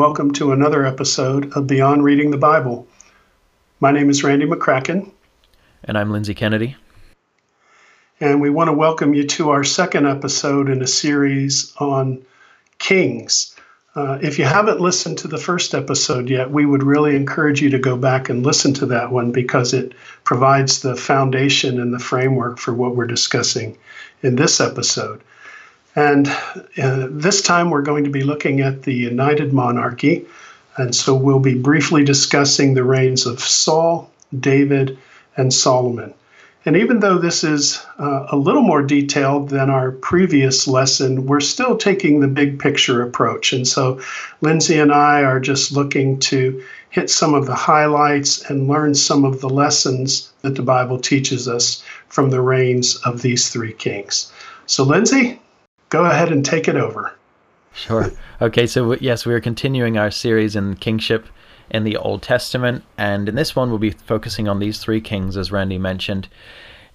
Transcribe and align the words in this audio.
Hello, 0.00 0.12
everyone, 0.12 0.22
and 0.22 0.32
welcome 0.32 0.32
to 0.32 0.52
another 0.52 0.86
episode 0.86 1.52
of 1.52 1.66
Beyond 1.66 2.02
Reading 2.02 2.30
the 2.30 2.38
Bible. 2.38 2.88
My 3.80 3.92
name 3.92 4.08
is 4.08 4.24
Randy 4.24 4.46
McCracken. 4.46 5.10
And 5.84 5.98
I'm 5.98 6.10
Lindsay 6.10 6.32
Kennedy. 6.32 6.74
And 8.18 8.40
we 8.40 8.48
want 8.48 8.68
to 8.68 8.72
welcome 8.72 9.12
you 9.12 9.26
to 9.26 9.50
our 9.50 9.62
second 9.62 10.06
episode 10.06 10.70
in 10.70 10.80
a 10.80 10.86
series 10.86 11.74
on 11.76 12.24
kings. 12.78 13.54
Uh, 13.94 14.18
if 14.22 14.38
you 14.38 14.46
haven't 14.46 14.80
listened 14.80 15.18
to 15.18 15.28
the 15.28 15.36
first 15.36 15.74
episode 15.74 16.30
yet, 16.30 16.50
we 16.50 16.64
would 16.64 16.82
really 16.82 17.14
encourage 17.14 17.60
you 17.60 17.68
to 17.68 17.78
go 17.78 17.94
back 17.94 18.30
and 18.30 18.46
listen 18.46 18.72
to 18.72 18.86
that 18.86 19.12
one 19.12 19.32
because 19.32 19.74
it 19.74 19.92
provides 20.24 20.80
the 20.80 20.96
foundation 20.96 21.78
and 21.78 21.92
the 21.92 21.98
framework 21.98 22.58
for 22.58 22.72
what 22.72 22.96
we're 22.96 23.06
discussing 23.06 23.76
in 24.22 24.36
this 24.36 24.62
episode. 24.62 25.20
And 25.96 26.28
uh, 26.80 27.08
this 27.10 27.42
time 27.42 27.70
we're 27.70 27.82
going 27.82 28.04
to 28.04 28.10
be 28.10 28.22
looking 28.22 28.60
at 28.60 28.82
the 28.82 28.94
United 28.94 29.52
Monarchy. 29.52 30.26
And 30.76 30.94
so 30.94 31.14
we'll 31.14 31.40
be 31.40 31.58
briefly 31.58 32.04
discussing 32.04 32.74
the 32.74 32.84
reigns 32.84 33.26
of 33.26 33.40
Saul, 33.40 34.10
David, 34.38 34.96
and 35.36 35.52
Solomon. 35.52 36.14
And 36.66 36.76
even 36.76 37.00
though 37.00 37.16
this 37.16 37.42
is 37.42 37.82
uh, 37.98 38.26
a 38.28 38.36
little 38.36 38.62
more 38.62 38.82
detailed 38.82 39.48
than 39.48 39.70
our 39.70 39.92
previous 39.92 40.68
lesson, 40.68 41.26
we're 41.26 41.40
still 41.40 41.76
taking 41.76 42.20
the 42.20 42.28
big 42.28 42.58
picture 42.58 43.02
approach. 43.02 43.52
And 43.54 43.66
so 43.66 44.00
Lindsay 44.42 44.78
and 44.78 44.92
I 44.92 45.22
are 45.22 45.40
just 45.40 45.72
looking 45.72 46.18
to 46.20 46.62
hit 46.90 47.08
some 47.08 47.34
of 47.34 47.46
the 47.46 47.54
highlights 47.54 48.42
and 48.50 48.68
learn 48.68 48.94
some 48.94 49.24
of 49.24 49.40
the 49.40 49.48
lessons 49.48 50.30
that 50.42 50.56
the 50.56 50.62
Bible 50.62 50.98
teaches 50.98 51.48
us 51.48 51.82
from 52.08 52.30
the 52.30 52.40
reigns 52.40 52.96
of 52.96 53.22
these 53.22 53.48
three 53.48 53.72
kings. 53.72 54.30
So, 54.66 54.84
Lindsay, 54.84 55.40
go 55.90 56.04
ahead 56.06 56.32
and 56.32 56.44
take 56.44 56.68
it 56.68 56.76
over. 56.76 57.14
Sure. 57.74 58.10
Okay, 58.40 58.66
so 58.66 58.94
yes, 58.94 59.26
we 59.26 59.34
are 59.34 59.40
continuing 59.40 59.98
our 59.98 60.10
series 60.10 60.56
in 60.56 60.76
kingship 60.76 61.26
in 61.70 61.84
the 61.84 61.96
Old 61.96 62.22
Testament, 62.22 62.82
and 62.98 63.28
in 63.28 63.34
this 63.34 63.54
one 63.54 63.70
we'll 63.70 63.78
be 63.78 63.90
focusing 63.90 64.48
on 64.48 64.58
these 64.58 64.78
three 64.78 65.00
kings, 65.00 65.36
as 65.36 65.52
Randy 65.52 65.78
mentioned. 65.78 66.28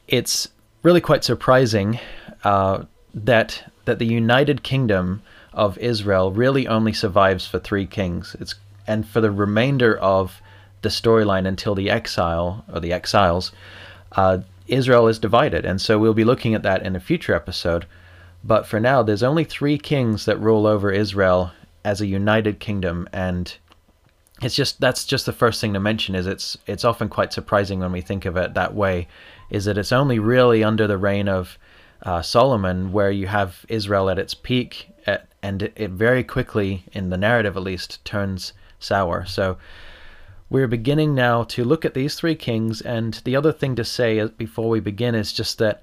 It's 0.08 0.50
really 0.84 1.02
quite 1.02 1.24
surprising 1.24 2.00
uh, 2.44 2.84
that 3.14 3.72
that 3.86 4.00
the 4.00 4.06
United 4.06 4.64
Kingdom 4.64 5.22
of 5.54 5.78
Israel 5.78 6.32
really 6.32 6.68
only 6.68 6.92
survives 6.92 7.48
for 7.48 7.60
three 7.60 7.86
kings. 7.86 8.36
It's 8.40 8.56
and 8.88 9.08
for 9.08 9.22
the 9.22 9.32
remainder 9.32 9.98
of 9.98 10.42
the 10.82 10.90
storyline 10.90 11.48
until 11.48 11.74
the 11.74 11.90
exile 11.90 12.66
or 12.72 12.80
the 12.80 12.94
exiles, 12.94 13.52
uh, 14.12 14.40
Israel 14.68 15.08
is 15.08 15.20
divided, 15.20 15.66
and 15.66 15.80
so 15.80 15.98
we'll 15.98 16.14
be 16.14 16.26
looking 16.26 16.54
at 16.54 16.64
that 16.64 16.84
in 16.84 16.96
a 16.96 17.00
future 17.00 17.34
episode. 17.34 17.86
But 18.48 18.68
for 18.68 18.80
now, 18.80 19.02
there's 19.02 19.24
only 19.24 19.44
three 19.44 19.80
kings 19.80 20.26
that 20.26 20.40
rule 20.40 20.68
over 20.68 20.92
Israel 20.92 21.52
as 21.84 22.00
a 22.00 22.06
united 22.06 22.60
kingdom, 22.60 23.10
and 23.12 23.52
it's 24.40 24.56
just 24.56 24.80
that's 24.80 25.04
just 25.04 25.26
the 25.26 25.34
first 25.34 25.60
thing 25.60 25.74
to 25.74 25.80
mention. 25.80 26.14
Is 26.14 26.28
it's 26.28 26.56
it's 26.68 26.86
often 26.86 27.10
quite 27.10 27.34
surprising 27.34 27.80
when 27.80 27.92
we 27.92 28.02
think 28.02 28.24
of 28.24 28.38
it 28.38 28.54
that 28.54 28.76
way, 28.76 29.08
is 29.50 29.66
that 29.66 29.80
it's 29.80 29.92
only 29.92 30.20
really 30.20 30.64
under 30.64 30.86
the 30.86 30.98
reign 31.00 31.28
of 31.28 31.58
uh, 32.04 32.22
Solomon 32.22 32.92
where 32.92 33.10
you 33.10 33.26
have 33.26 33.66
Israel 33.68 34.12
at 34.12 34.20
its 34.20 34.36
peak, 34.36 34.90
at, 35.08 35.28
and 35.42 35.64
it, 35.64 35.74
it 35.76 35.90
very 35.90 36.24
quickly, 36.24 36.84
in 36.92 37.10
the 37.10 37.18
narrative 37.18 37.58
at 37.58 37.64
least, 37.64 38.06
turns 38.06 38.54
sour. 38.80 39.26
So 39.26 39.58
we're 40.52 40.68
beginning 40.68 41.16
now 41.16 41.46
to 41.46 41.64
look 41.64 41.84
at 41.84 41.96
these 41.96 42.14
three 42.14 42.36
kings, 42.36 42.80
and 42.82 43.16
the 43.26 43.36
other 43.36 43.52
thing 43.52 43.76
to 43.78 43.84
say 43.84 44.28
before 44.28 44.70
we 44.70 44.80
begin 44.80 45.16
is 45.16 45.34
just 45.34 45.58
that 45.58 45.82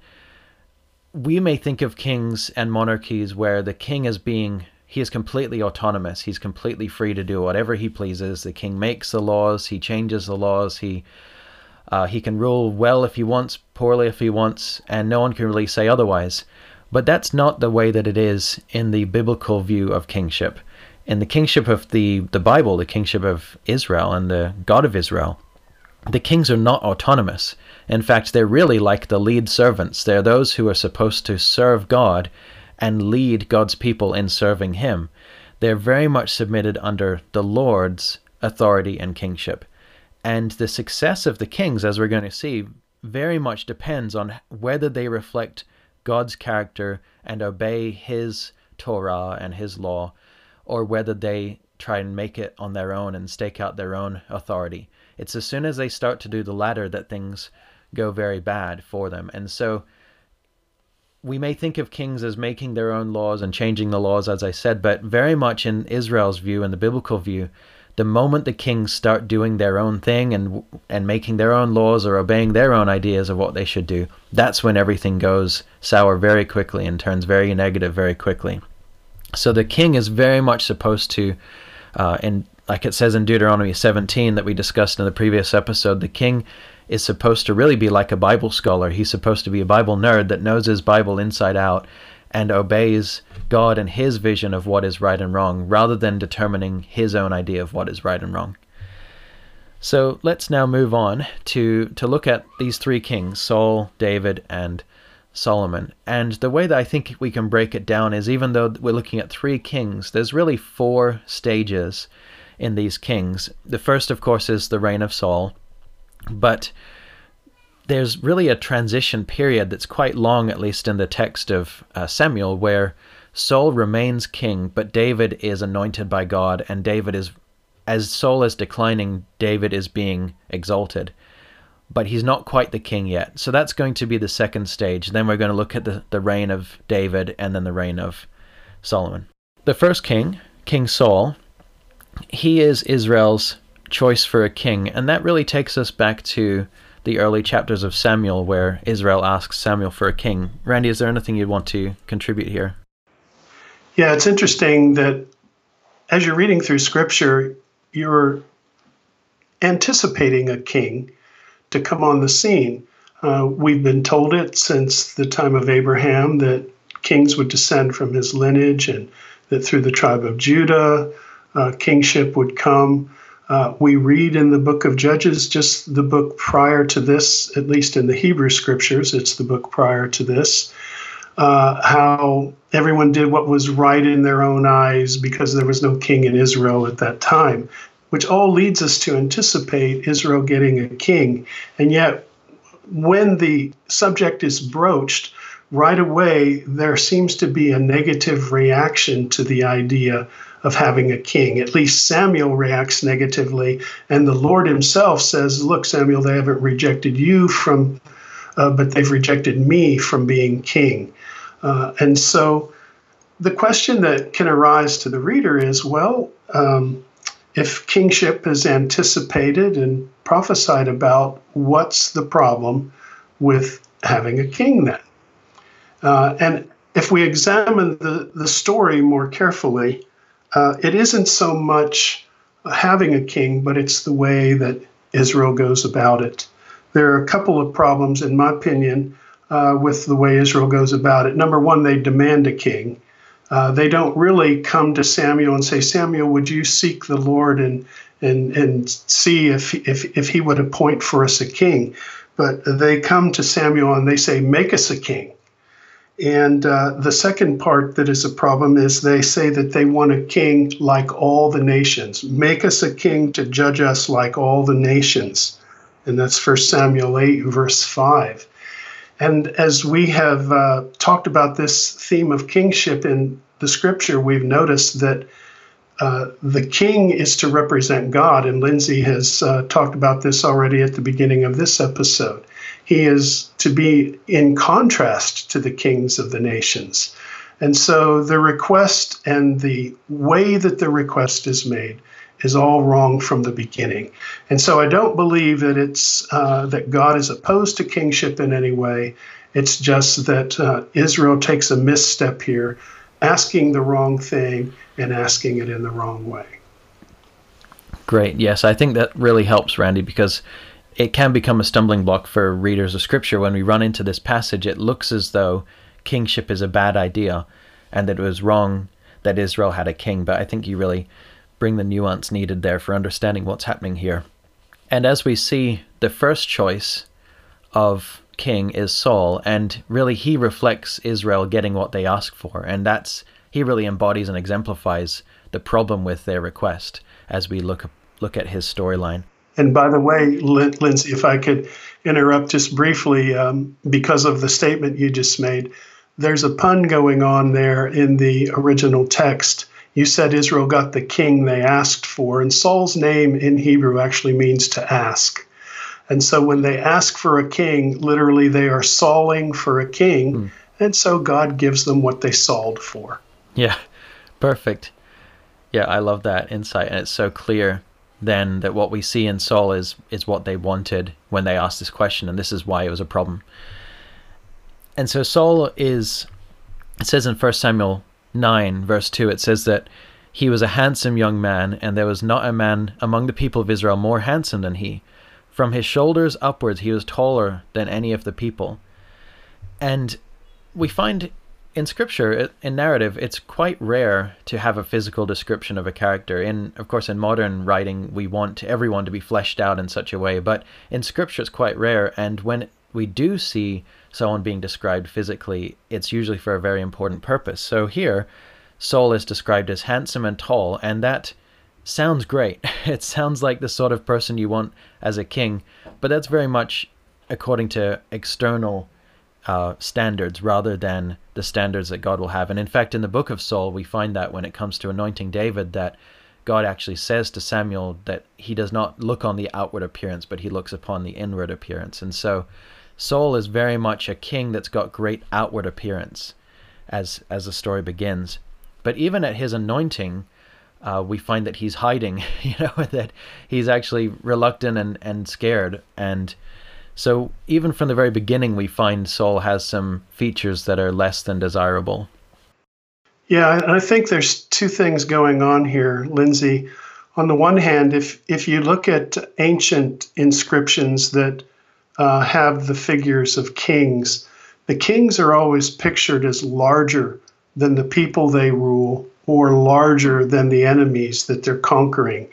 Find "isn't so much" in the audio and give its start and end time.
230.93-232.25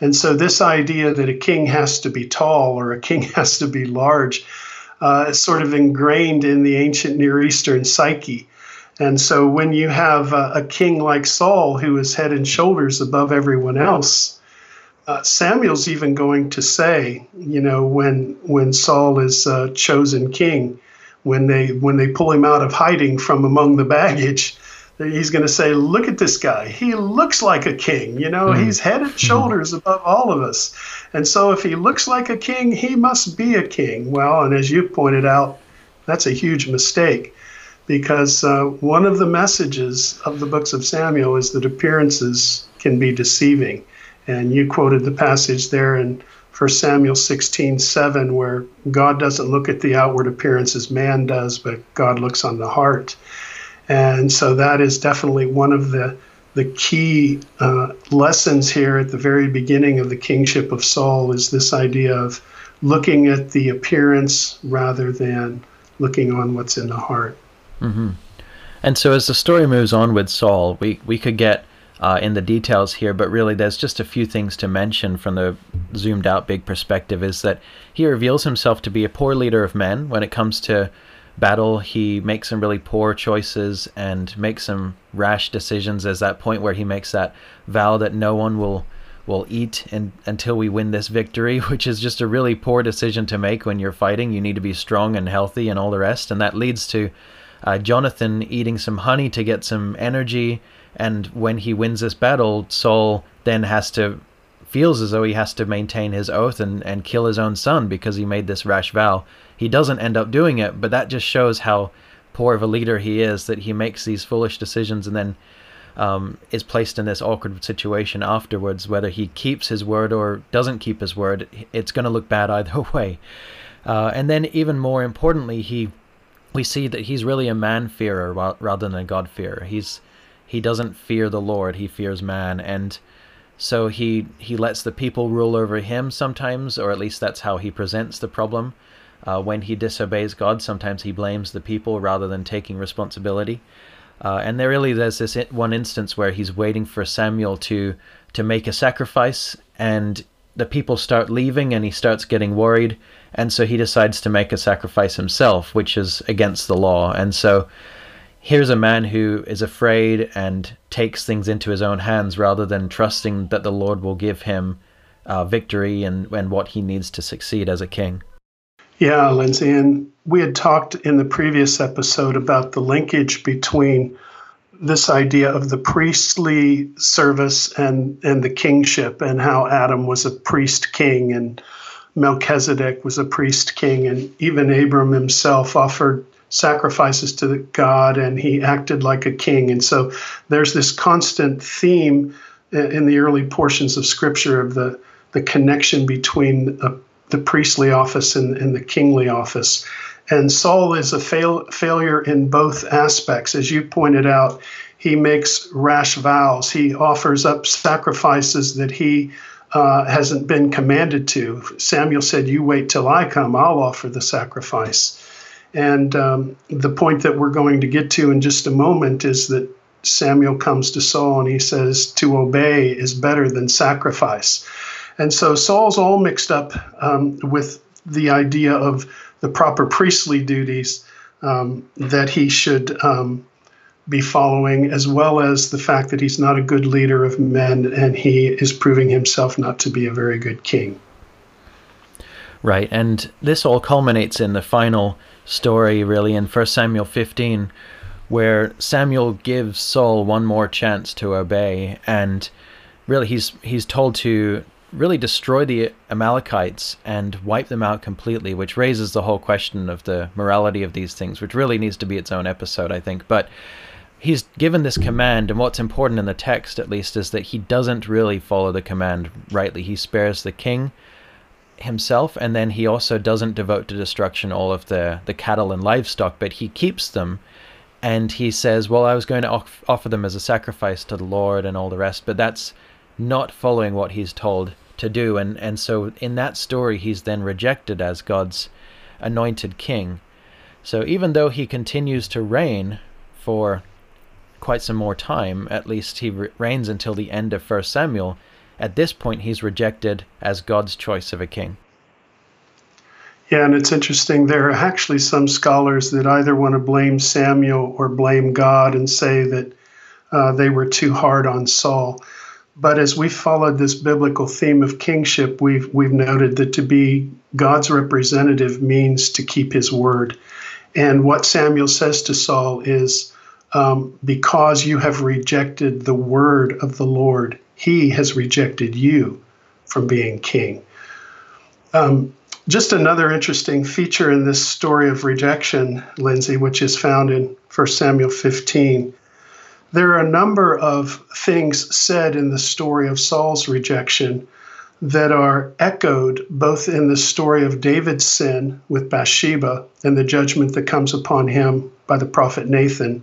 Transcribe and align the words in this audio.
And 0.00 0.14
so, 0.14 0.34
this 0.34 0.60
idea 0.60 1.14
that 1.14 1.28
a 1.28 1.34
king 1.34 1.66
has 1.66 2.00
to 2.00 2.10
be 2.10 2.26
tall 2.26 2.78
or 2.78 2.92
a 2.92 3.00
king 3.00 3.22
has 3.34 3.58
to 3.58 3.66
be 3.66 3.84
large 3.84 4.44
uh, 5.00 5.26
is 5.28 5.42
sort 5.42 5.62
of 5.62 5.74
ingrained 5.74 6.44
in 6.44 6.62
the 6.62 6.76
ancient 6.76 7.16
Near 7.16 7.42
Eastern 7.42 7.84
psyche. 7.84 8.48
And 8.98 9.20
so 9.20 9.46
when 9.46 9.72
you 9.74 9.88
have 9.88 10.32
a, 10.32 10.52
a 10.54 10.64
king 10.64 11.02
like 11.02 11.26
Saul, 11.26 11.76
who 11.76 11.98
is 11.98 12.14
head 12.14 12.32
and 12.32 12.48
shoulders 12.48 13.00
above 13.00 13.30
everyone 13.30 13.76
else, 13.76 14.40
uh, 15.06 15.22
Samuel's 15.22 15.86
even 15.86 16.14
going 16.14 16.50
to 16.50 16.62
say, 16.62 17.26
you 17.38 17.60
know, 17.60 17.86
when 17.86 18.36
when 18.42 18.72
Saul 18.72 19.20
is 19.20 19.46
uh, 19.46 19.68
chosen 19.74 20.32
king, 20.32 20.80
when 21.22 21.46
they 21.46 21.68
when 21.68 21.96
they 21.96 22.08
pull 22.08 22.32
him 22.32 22.44
out 22.44 22.62
of 22.62 22.72
hiding 22.72 23.18
from 23.18 23.44
among 23.44 23.76
the 23.76 23.84
baggage, 23.84 24.56
he's 24.98 25.30
going 25.30 25.42
to 25.42 25.48
say, 25.48 25.74
"Look 25.74 26.08
at 26.08 26.18
this 26.18 26.36
guy. 26.36 26.68
He 26.68 26.94
looks 26.94 27.42
like 27.42 27.66
a 27.66 27.74
king. 27.74 28.18
You 28.18 28.30
know, 28.30 28.48
mm. 28.48 28.64
he's 28.64 28.78
head 28.78 29.02
and 29.02 29.18
shoulders 29.18 29.72
mm. 29.72 29.78
above 29.78 30.02
all 30.04 30.32
of 30.32 30.42
us. 30.42 30.74
And 31.12 31.26
so, 31.26 31.52
if 31.52 31.62
he 31.62 31.74
looks 31.74 32.08
like 32.08 32.30
a 32.30 32.36
king, 32.36 32.72
he 32.72 32.96
must 32.96 33.36
be 33.36 33.54
a 33.54 33.66
king." 33.66 34.10
Well, 34.10 34.42
and 34.42 34.54
as 34.54 34.70
you 34.70 34.88
pointed 34.88 35.24
out, 35.24 35.58
that's 36.06 36.26
a 36.26 36.32
huge 36.32 36.68
mistake, 36.68 37.34
because 37.86 38.44
uh, 38.44 38.64
one 38.80 39.06
of 39.06 39.18
the 39.18 39.26
messages 39.26 40.20
of 40.24 40.40
the 40.40 40.46
books 40.46 40.72
of 40.72 40.84
Samuel 40.84 41.36
is 41.36 41.52
that 41.52 41.64
appearances 41.64 42.66
can 42.78 42.98
be 42.98 43.12
deceiving, 43.12 43.84
and 44.26 44.52
you 44.52 44.66
quoted 44.66 45.04
the 45.04 45.10
passage 45.12 45.70
there 45.70 45.96
in 45.96 46.22
1 46.58 46.70
Samuel 46.70 47.14
16, 47.14 47.78
7, 47.78 48.34
where 48.34 48.64
God 48.90 49.20
doesn't 49.20 49.50
look 49.50 49.68
at 49.68 49.80
the 49.80 49.94
outward 49.94 50.26
appearance 50.26 50.74
as 50.74 50.90
man 50.90 51.26
does, 51.26 51.58
but 51.58 51.80
God 51.92 52.18
looks 52.18 52.44
on 52.44 52.56
the 52.56 52.68
heart. 52.68 53.14
And 53.88 54.32
so 54.32 54.54
that 54.54 54.80
is 54.80 54.98
definitely 54.98 55.46
one 55.46 55.72
of 55.72 55.90
the 55.90 56.16
the 56.54 56.64
key 56.72 57.38
uh, 57.60 57.92
lessons 58.10 58.70
here 58.70 58.96
at 58.96 59.10
the 59.10 59.18
very 59.18 59.46
beginning 59.46 60.00
of 60.00 60.08
the 60.08 60.16
kingship 60.16 60.72
of 60.72 60.82
Saul 60.82 61.32
is 61.32 61.50
this 61.50 61.74
idea 61.74 62.16
of 62.16 62.42
looking 62.80 63.26
at 63.26 63.50
the 63.50 63.68
appearance 63.68 64.58
rather 64.64 65.12
than 65.12 65.62
looking 65.98 66.32
on 66.32 66.54
what's 66.54 66.78
in 66.78 66.88
the 66.88 66.96
heart. 66.96 67.36
Mm-hmm. 67.82 68.12
And 68.82 68.96
so 68.96 69.12
as 69.12 69.26
the 69.26 69.34
story 69.34 69.66
moves 69.66 69.92
on 69.92 70.14
with 70.14 70.30
Saul, 70.30 70.78
we, 70.80 70.98
we 71.04 71.18
could 71.18 71.36
get 71.36 71.66
uh, 72.00 72.18
in 72.22 72.32
the 72.32 72.40
details 72.40 72.94
here, 72.94 73.12
but 73.12 73.30
really 73.30 73.54
there's 73.54 73.76
just 73.76 74.00
a 74.00 74.04
few 74.04 74.24
things 74.24 74.56
to 74.58 74.68
mention 74.68 75.18
from 75.18 75.34
the 75.34 75.56
zoomed 75.94 76.26
out 76.26 76.46
big 76.46 76.64
perspective 76.64 77.22
is 77.22 77.42
that 77.42 77.60
he 77.92 78.06
reveals 78.06 78.44
himself 78.44 78.80
to 78.82 78.90
be 78.90 79.04
a 79.04 79.08
poor 79.08 79.34
leader 79.34 79.64
of 79.64 79.74
men 79.74 80.08
when 80.08 80.22
it 80.22 80.30
comes 80.30 80.60
to 80.60 80.90
battle, 81.38 81.78
he 81.78 82.20
makes 82.20 82.48
some 82.48 82.60
really 82.60 82.78
poor 82.78 83.14
choices 83.14 83.88
and 83.96 84.36
makes 84.38 84.64
some 84.64 84.96
rash 85.12 85.50
decisions. 85.50 86.02
There's 86.02 86.20
that 86.20 86.38
point 86.38 86.62
where 86.62 86.72
he 86.72 86.84
makes 86.84 87.12
that 87.12 87.34
vow 87.66 87.98
that 87.98 88.14
no 88.14 88.34
one 88.34 88.58
will 88.58 88.86
will 89.26 89.44
eat 89.48 89.84
until 90.24 90.56
we 90.56 90.68
win 90.68 90.92
this 90.92 91.08
victory, 91.08 91.58
which 91.70 91.86
is 91.86 91.98
just 91.98 92.20
a 92.20 92.26
really 92.26 92.54
poor 92.54 92.82
decision 92.82 93.26
to 93.26 93.36
make 93.36 93.66
when 93.66 93.80
you're 93.80 93.92
fighting. 93.92 94.32
You 94.32 94.40
need 94.40 94.54
to 94.54 94.60
be 94.60 94.72
strong 94.72 95.16
and 95.16 95.28
healthy 95.28 95.68
and 95.68 95.78
all 95.78 95.90
the 95.90 95.98
rest, 95.98 96.30
and 96.30 96.40
that 96.40 96.54
leads 96.54 96.86
to 96.88 97.10
uh, 97.64 97.78
Jonathan 97.78 98.42
eating 98.44 98.78
some 98.78 98.98
honey 98.98 99.28
to 99.30 99.42
get 99.42 99.64
some 99.64 99.96
energy. 99.98 100.62
And 100.94 101.26
when 101.28 101.58
he 101.58 101.74
wins 101.74 102.00
this 102.00 102.14
battle, 102.14 102.66
Saul 102.68 103.24
then 103.44 103.64
has 103.64 103.90
to 103.92 104.20
feels 104.68 105.00
as 105.00 105.12
though 105.12 105.22
he 105.22 105.32
has 105.34 105.54
to 105.54 105.66
maintain 105.66 106.12
his 106.12 106.28
oath 106.28 106.60
and, 106.60 106.82
and 106.84 107.04
kill 107.04 107.26
his 107.26 107.38
own 107.38 107.56
son 107.56 107.88
because 107.88 108.16
he 108.16 108.24
made 108.24 108.46
this 108.46 108.66
rash 108.66 108.92
vow. 108.92 109.24
He 109.56 109.68
doesn't 109.68 110.00
end 110.00 110.16
up 110.16 110.30
doing 110.30 110.58
it, 110.58 110.80
but 110.80 110.90
that 110.90 111.08
just 111.08 111.26
shows 111.26 111.60
how 111.60 111.90
poor 112.32 112.54
of 112.54 112.62
a 112.62 112.66
leader 112.66 112.98
he 112.98 113.22
is 113.22 113.46
that 113.46 113.60
he 113.60 113.72
makes 113.72 114.04
these 114.04 114.24
foolish 114.24 114.58
decisions 114.58 115.06
and 115.06 115.16
then 115.16 115.36
um, 115.96 116.36
is 116.50 116.62
placed 116.62 116.98
in 116.98 117.06
this 117.06 117.22
awkward 117.22 117.64
situation 117.64 118.22
afterwards. 118.22 118.88
Whether 118.88 119.08
he 119.08 119.28
keeps 119.28 119.68
his 119.68 119.84
word 119.84 120.12
or 120.12 120.42
doesn't 120.50 120.80
keep 120.80 121.00
his 121.00 121.16
word, 121.16 121.48
it's 121.72 121.92
going 121.92 122.04
to 122.04 122.10
look 122.10 122.28
bad 122.28 122.50
either 122.50 122.80
way. 122.92 123.18
Uh, 123.84 124.10
and 124.14 124.28
then, 124.28 124.46
even 124.46 124.78
more 124.78 125.02
importantly, 125.02 125.62
he 125.62 125.90
we 126.52 126.64
see 126.64 126.88
that 126.88 127.02
he's 127.02 127.24
really 127.24 127.48
a 127.48 127.54
man 127.54 127.88
fearer 127.88 128.32
rather 128.32 128.88
than 128.88 128.98
a 128.98 129.04
God 129.04 129.28
fearer. 129.28 129.64
He's 129.64 130.00
he 130.46 130.60
doesn't 130.60 130.96
fear 130.96 131.28
the 131.28 131.40
Lord; 131.40 131.76
he 131.76 131.86
fears 131.86 132.22
man, 132.22 132.60
and 132.60 132.98
so 133.58 133.88
he 133.88 134.26
he 134.38 134.56
lets 134.56 134.82
the 134.82 134.92
people 134.92 135.30
rule 135.30 135.56
over 135.56 135.78
him 135.78 136.10
sometimes, 136.10 136.78
or 136.78 136.90
at 136.90 136.98
least 136.98 137.20
that's 137.20 137.40
how 137.40 137.56
he 137.56 137.70
presents 137.70 138.18
the 138.18 138.28
problem. 138.28 138.74
Uh, 139.24 139.42
when 139.42 139.62
he 139.62 139.74
disobeys 139.74 140.34
God, 140.34 140.62
sometimes 140.62 141.02
he 141.02 141.12
blames 141.12 141.52
the 141.52 141.60
people 141.60 142.00
rather 142.00 142.28
than 142.28 142.44
taking 142.44 142.76
responsibility. 142.76 143.60
Uh, 144.20 144.40
and 144.42 144.58
there 144.58 144.68
really 144.68 144.92
there's 144.92 145.18
this 145.18 145.36
one 145.50 145.72
instance 145.72 146.16
where 146.16 146.30
he's 146.30 146.56
waiting 146.56 146.84
for 146.84 147.04
Samuel 147.04 147.56
to 147.56 147.94
to 148.34 148.42
make 148.42 148.66
a 148.66 148.72
sacrifice, 148.72 149.56
and 149.78 150.24
the 150.54 150.66
people 150.66 150.96
start 150.96 151.30
leaving, 151.30 151.72
and 151.72 151.84
he 151.84 151.90
starts 151.90 152.24
getting 152.24 152.56
worried, 152.56 152.98
and 153.34 153.52
so 153.52 153.66
he 153.66 153.76
decides 153.76 154.20
to 154.20 154.30
make 154.30 154.52
a 154.52 154.58
sacrifice 154.58 155.16
himself, 155.16 155.74
which 155.74 155.96
is 155.96 156.22
against 156.28 156.68
the 156.68 156.76
law. 156.76 157.12
And 157.12 157.34
so 157.34 157.68
here's 158.46 158.70
a 158.70 158.76
man 158.76 159.02
who 159.02 159.42
is 159.48 159.60
afraid 159.60 160.30
and 160.36 160.76
takes 160.88 161.26
things 161.26 161.48
into 161.48 161.68
his 161.68 161.82
own 161.82 161.98
hands 161.98 162.38
rather 162.38 162.64
than 162.64 162.88
trusting 162.88 163.48
that 163.48 163.64
the 163.64 163.72
Lord 163.72 164.02
will 164.02 164.14
give 164.14 164.42
him 164.42 164.78
uh, 165.24 165.44
victory 165.44 166.04
and, 166.04 166.30
and 166.32 166.48
what 166.48 166.68
he 166.68 166.80
needs 166.80 167.10
to 167.10 167.22
succeed 167.22 167.68
as 167.68 167.80
a 167.80 167.88
king. 167.88 168.22
Yeah, 169.00 169.28
Lindsay. 169.30 169.68
And 169.68 170.12
we 170.26 170.40
had 170.40 170.54
talked 170.54 170.94
in 170.94 171.16
the 171.16 171.24
previous 171.24 171.80
episode 171.80 172.36
about 172.36 172.70
the 172.70 172.80
linkage 172.80 173.42
between 173.42 174.16
this 174.80 175.10
idea 175.10 175.50
of 175.50 175.68
the 175.68 175.78
priestly 175.78 176.88
service 176.98 177.76
and, 177.76 178.16
and 178.22 178.44
the 178.44 178.50
kingship, 178.50 179.22
and 179.22 179.40
how 179.40 179.66
Adam 179.66 180.06
was 180.06 180.24
a 180.24 180.30
priest 180.30 180.92
king 180.92 181.32
and 181.32 181.60
Melchizedek 182.14 183.04
was 183.04 183.18
a 183.18 183.24
priest 183.24 183.74
king, 183.74 184.06
and 184.06 184.32
even 184.38 184.72
Abram 184.72 185.10
himself 185.10 185.74
offered 185.74 186.24
sacrifices 186.48 187.34
to 187.36 187.58
God 187.72 188.16
and 188.16 188.38
he 188.38 188.62
acted 188.62 189.02
like 189.02 189.26
a 189.26 189.32
king. 189.32 189.70
And 189.70 189.82
so 189.82 190.12
there's 190.48 190.74
this 190.74 190.92
constant 190.92 191.62
theme 191.62 192.34
in 192.72 193.06
the 193.06 193.18
early 193.18 193.44
portions 193.46 193.96
of 193.96 194.06
scripture 194.06 194.60
of 194.60 194.74
the, 194.74 194.98
the 195.32 195.42
connection 195.42 196.06
between 196.06 196.78
a, 196.82 196.92
the 197.30 197.38
priestly 197.38 197.90
office 197.90 198.36
and, 198.36 198.56
and, 198.56 198.74
the 198.74 198.80
kingly 198.80 199.28
office. 199.28 199.84
And 200.30 200.50
Saul 200.50 200.94
is 200.94 201.12
a 201.12 201.20
fail, 201.20 201.64
failure 201.66 202.20
in 202.20 202.48
both 202.48 202.84
aspects. 202.84 203.54
As 203.54 203.70
you 203.70 203.82
pointed 203.82 204.26
out, 204.26 204.60
he 204.98 205.14
makes 205.16 205.68
rash 205.72 206.16
vows, 206.16 206.70
he 206.70 206.94
offers 206.94 207.44
up 207.44 207.66
sacrifices 207.66 208.76
that 208.76 208.90
he 208.90 209.30
uh, 209.72 210.04
hasn't 210.04 210.46
been 210.46 210.70
commanded 210.70 211.28
to. 211.28 211.62
Samuel 211.78 212.22
said, 212.22 212.48
You 212.48 212.62
wait 212.62 212.88
till 212.88 213.08
I 213.08 213.28
come, 213.28 213.54
I'll 213.54 213.78
offer 213.78 214.08
the 214.08 214.20
sacrifice. 214.20 215.22
And 215.76 216.16
um, 216.16 216.56
the 216.70 216.88
point 216.88 217.22
that 217.22 217.38
we're 217.38 217.50
going 217.50 217.82
to 217.82 217.86
get 217.86 218.10
to 218.12 218.30
in 218.30 218.40
just 218.40 218.66
a 218.66 218.70
moment 218.70 219.26
is 219.26 219.48
that 219.48 219.68
Samuel 220.02 220.56
comes 220.56 220.90
to 220.92 221.02
Saul 221.02 221.40
and 221.40 221.48
he 221.48 221.58
says, 221.58 222.06
To 222.12 222.38
obey 222.38 222.90
is 222.90 223.12
better 223.12 223.50
than 223.50 223.68
sacrifice. 223.68 224.66
And 225.18 225.32
so 225.32 225.54
Saul's 225.54 225.98
all 225.98 226.18
mixed 226.18 226.50
up 226.50 226.72
um, 227.02 227.38
with 227.42 227.82
the 228.06 228.30
idea 228.30 228.72
of 228.72 229.04
the 229.40 229.50
proper 229.50 229.84
priestly 229.84 230.42
duties 230.42 231.04
um, 231.42 231.86
that 231.98 232.30
he 232.30 232.48
should 232.48 233.02
um, 233.04 233.46
be 234.08 234.22
following, 234.22 234.90
as 234.90 235.06
well 235.06 235.40
as 235.40 235.72
the 235.72 235.78
fact 235.78 236.08
that 236.08 236.22
he's 236.22 236.38
not 236.38 236.58
a 236.58 236.62
good 236.62 236.86
leader 236.86 237.22
of 237.22 237.38
men 237.38 237.92
and 237.92 238.16
he 238.16 238.46
is 238.46 238.72
proving 238.72 239.10
himself 239.10 239.58
not 239.58 239.78
to 239.80 239.90
be 239.90 240.06
a 240.06 240.12
very 240.12 240.38
good 240.38 240.62
king. 240.64 240.98
Right, 242.62 242.88
and 242.90 243.30
this 243.42 243.66
all 243.66 243.78
culminates 243.78 244.40
in 244.40 244.54
the 244.54 244.62
final 244.62 245.18
story, 245.46 246.04
really, 246.04 246.34
in 246.34 246.46
1 246.46 246.66
Samuel 246.66 247.06
15, 247.06 247.72
where 248.28 248.74
Samuel 248.78 249.34
gives 249.34 249.80
Saul 249.80 250.24
one 250.24 250.44
more 250.44 250.68
chance 250.68 251.14
to 251.14 251.34
obey, 251.34 251.98
and 252.06 252.50
really 253.06 253.26
he's 253.26 253.52
he's 253.62 253.86
told 253.86 254.16
to 254.16 254.64
really 254.92 255.18
destroy 255.18 255.64
the 255.64 255.92
Amalekites 256.10 256.96
and 257.04 257.34
wipe 257.36 257.68
them 257.68 257.82
out 257.82 258.02
completely, 258.02 258.54
which 258.54 258.76
raises 258.76 259.12
the 259.12 259.22
whole 259.22 259.38
question 259.38 259.88
of 259.88 260.02
the 260.04 260.30
morality 260.34 260.82
of 260.82 260.92
these 260.92 261.14
things, 261.14 261.40
which 261.40 261.54
really 261.54 261.78
needs 261.78 261.96
to 261.98 262.06
be 262.06 262.16
its 262.16 262.32
own 262.32 262.46
episode, 262.46 262.92
I 262.92 263.00
think. 263.00 263.26
But 263.28 263.48
he's 264.18 264.44
given 264.58 264.82
this 264.82 264.98
command, 264.98 265.50
and 265.50 265.58
what's 265.58 265.78
important 265.78 266.18
in 266.18 266.24
the 266.24 266.34
text, 266.34 266.78
at 266.78 266.90
least, 266.90 267.16
is 267.16 267.30
that 267.30 267.42
he 267.42 267.58
doesn't 267.58 268.08
really 268.08 268.38
follow 268.38 268.72
the 268.72 268.82
command 268.82 269.30
rightly. 269.50 269.82
He 269.82 269.96
spares 269.96 270.42
the 270.42 270.52
king 270.52 270.92
himself, 271.78 272.36
and 272.40 272.54
then 272.54 272.70
he 272.70 272.86
also 272.86 273.18
doesn't 273.18 273.54
devote 273.54 273.88
to 273.88 273.96
destruction 273.96 274.52
all 274.52 274.72
of 274.72 274.86
the, 274.86 275.20
the 275.26 275.34
cattle 275.34 275.72
and 275.72 275.82
livestock, 275.82 276.36
but 276.38 276.54
he 276.54 276.68
keeps 276.68 277.08
them. 277.08 277.40
And 278.02 278.32
he 278.32 278.50
says, 278.50 278.88
Well, 278.88 279.04
I 279.04 279.14
was 279.14 279.26
going 279.26 279.42
to 279.42 279.48
off- 279.48 279.84
offer 279.88 280.08
them 280.08 280.24
as 280.24 280.34
a 280.34 280.40
sacrifice 280.40 281.04
to 281.04 281.16
the 281.16 281.24
Lord 281.24 281.64
and 281.64 281.76
all 281.76 281.90
the 281.90 281.96
rest, 281.96 282.24
but 282.26 282.36
that's 282.36 282.72
not 283.18 283.50
following 283.50 283.94
what 283.94 284.12
he's 284.12 284.32
told 284.32 284.72
to 284.98 285.08
do. 285.08 285.36
And, 285.36 285.58
and 285.58 285.78
so 285.78 286.12
in 286.20 286.34
that 286.36 286.56
story, 286.56 286.98
he's 286.98 287.22
then 287.22 287.42
rejected 287.42 288.00
as 288.00 288.22
God's 288.22 288.68
anointed 289.20 289.78
king. 289.78 290.20
So 290.82 291.04
even 291.04 291.32
though 291.32 291.48
he 291.48 291.66
continues 291.66 292.28
to 292.28 292.42
reign 292.42 293.00
for 293.40 293.82
quite 294.60 294.82
some 294.82 294.96
more 294.96 295.14
time, 295.14 295.66
at 295.70 295.86
least 295.86 296.18
he 296.18 296.30
re- 296.30 296.48
reigns 296.58 296.88
until 296.88 297.14
the 297.14 297.30
end 297.30 297.52
of 297.52 297.62
First 297.62 297.90
Samuel, 297.90 298.38
at 298.78 298.96
this 298.96 299.12
point, 299.12 299.42
he's 299.42 299.62
rejected 299.62 300.24
as 300.40 300.60
God's 300.60 300.96
choice 300.96 301.32
of 301.32 301.40
a 301.40 301.46
king. 301.46 301.76
Yeah, 303.50 303.64
and 303.64 303.74
it's 303.74 303.92
interesting. 303.92 304.46
There 304.46 304.68
are 304.68 304.72
actually 304.72 305.20
some 305.20 305.46
scholars 305.46 306.10
that 306.10 306.26
either 306.26 306.54
want 306.54 306.72
to 306.72 306.80
blame 306.80 307.18
Samuel 307.18 307.94
or 307.96 308.08
blame 308.08 308.52
God 308.52 308.94
and 308.94 309.08
say 309.08 309.44
that 309.44 309.72
uh, 310.32 310.52
they 310.52 310.68
were 310.68 310.86
too 310.86 311.12
hard 311.12 311.46
on 311.46 311.66
Saul. 311.66 312.22
But 312.76 312.98
as 312.98 313.16
we 313.16 313.28
followed 313.28 313.78
this 313.78 313.94
biblical 313.94 314.46
theme 314.46 314.82
of 314.82 314.98
kingship, 314.98 315.60
we've 315.60 315.92
we've 315.94 316.12
noted 316.12 316.56
that 316.56 316.72
to 316.74 316.82
be 316.82 317.30
God's 317.54 317.90
representative 317.90 318.82
means 318.82 319.30
to 319.30 319.42
keep 319.42 319.72
His 319.72 319.92
word. 319.92 320.36
And 320.94 321.24
what 321.24 321.46
Samuel 321.46 321.88
says 321.88 322.22
to 322.22 322.34
Saul 322.34 322.80
is, 322.80 323.32
um, 323.72 324.18
"Because 324.24 324.84
you 324.84 324.98
have 324.98 325.22
rejected 325.22 326.02
the 326.02 326.14
word 326.14 326.76
of 326.82 326.98
the 326.98 327.06
Lord, 327.06 327.58
He 327.76 328.10
has 328.10 328.34
rejected 328.34 328.96
you 328.96 329.40
from 329.86 330.08
being 330.08 330.40
king." 330.40 330.82
Um, 331.94 332.32
just 332.66 332.92
another 332.92 333.30
interesting 333.30 333.84
feature 333.84 334.32
in 334.32 334.44
this 334.44 334.66
story 334.66 335.08
of 335.08 335.22
rejection, 335.22 336.02
Lindsay, 336.18 336.56
which 336.56 336.82
is 336.82 336.98
found 336.98 337.30
in 337.30 337.54
1 337.72 337.86
Samuel 337.86 338.30
15 338.30 339.14
there 339.92 340.12
are 340.12 340.18
a 340.18 340.28
number 340.28 340.76
of 340.78 341.22
things 341.34 341.94
said 341.96 342.36
in 342.36 342.50
the 342.50 342.58
story 342.58 343.08
of 343.08 343.20
Saul's 343.20 343.68
rejection 343.68 344.46
that 345.00 345.30
are 345.30 345.72
echoed 345.78 346.44
both 346.50 346.88
in 346.88 347.08
the 347.08 347.16
story 347.16 347.64
of 347.64 347.80
David's 347.80 348.24
sin 348.24 348.80
with 348.88 349.10
Bathsheba 349.10 349.84
and 350.02 350.16
the 350.16 350.24
judgment 350.24 350.74
that 350.74 350.86
comes 350.86 351.14
upon 351.14 351.48
him 351.48 351.90
by 352.06 352.16
the 352.16 352.26
prophet 352.26 352.68
Nathan, 352.68 353.22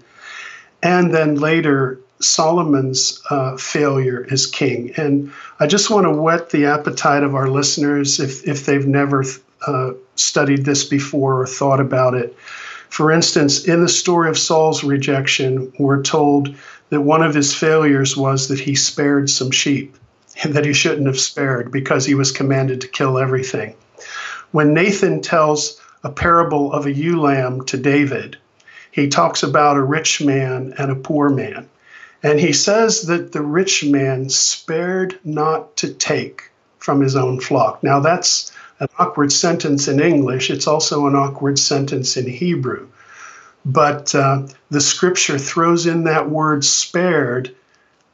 and 0.82 1.14
then 1.14 1.36
later 1.36 2.00
Solomon's 2.24 3.22
uh, 3.30 3.58
failure 3.58 4.26
as 4.32 4.46
king. 4.46 4.94
And 4.98 5.32
I 5.60 5.68
just 5.68 5.90
want 5.90 6.06
to 6.06 6.12
whet 6.12 6.50
the 6.50 6.66
appetite 6.66 7.24
of 7.24 7.36
our 7.36 7.50
listeners 7.50 8.20
if, 8.20 8.48
if 8.48 8.66
they've 8.66 8.88
never 8.88 9.24
uh, 9.68 9.92
studied 10.16 10.66
this 10.66 10.84
before 10.84 11.42
or 11.42 11.48
thought 11.48 11.80
about 11.80 12.14
it. 12.14 12.36
For 12.90 13.12
instance, 13.12 13.66
in 13.66 13.82
the 13.82 13.90
story 13.90 14.30
of 14.30 14.38
Saul's 14.38 14.84
rejection, 14.84 15.74
we're 15.80 16.04
told 16.04 16.56
that 16.90 17.02
one 17.02 17.24
of 17.24 17.34
his 17.34 17.54
failures 17.54 18.16
was 18.16 18.50
that 18.50 18.60
he 18.60 18.76
spared 18.76 19.30
some 19.30 19.50
sheep 19.52 19.96
and 20.44 20.54
that 20.54 20.66
he 20.66 20.74
shouldn't 20.74 21.08
have 21.08 21.20
spared 21.20 21.72
because 21.72 22.06
he 22.06 22.16
was 22.16 22.32
commanded 22.32 22.82
to 22.82 22.88
kill 22.88 23.18
everything. 23.18 23.76
When 24.52 24.74
Nathan 24.74 25.22
tells 25.22 25.82
a 26.04 26.12
parable 26.12 26.72
of 26.72 26.86
a 26.86 26.94
ewe 26.94 27.20
lamb 27.20 27.66
to 27.66 27.78
David, 27.78 28.38
he 28.92 29.08
talks 29.08 29.42
about 29.42 29.78
a 29.78 29.82
rich 29.82 30.22
man 30.22 30.76
and 30.78 30.92
a 30.92 30.96
poor 30.96 31.30
man. 31.30 31.68
And 32.24 32.40
he 32.40 32.54
says 32.54 33.04
that 33.04 33.34
the 33.34 33.42
rich 33.42 33.84
man 33.84 34.30
spared 34.30 35.20
not 35.26 35.76
to 35.78 35.94
take 35.94 36.50
from 36.80 37.02
his 37.02 37.16
own 37.16 37.40
flock. 37.42 37.84
Now, 37.84 38.00
that's 38.00 38.52
an 38.80 38.88
awkward 38.98 39.32
sentence 39.32 39.88
in 39.88 40.00
English. 40.00 40.50
It's 40.50 40.68
also 40.68 41.06
an 41.06 41.16
awkward 41.16 41.60
sentence 41.60 42.16
in 42.16 42.26
Hebrew. 42.26 42.88
But 43.66 44.16
uh, 44.16 44.48
the 44.72 44.82
scripture 44.82 45.38
throws 45.38 45.86
in 45.86 46.06
that 46.06 46.30
word 46.30 46.66
spared, 46.66 47.54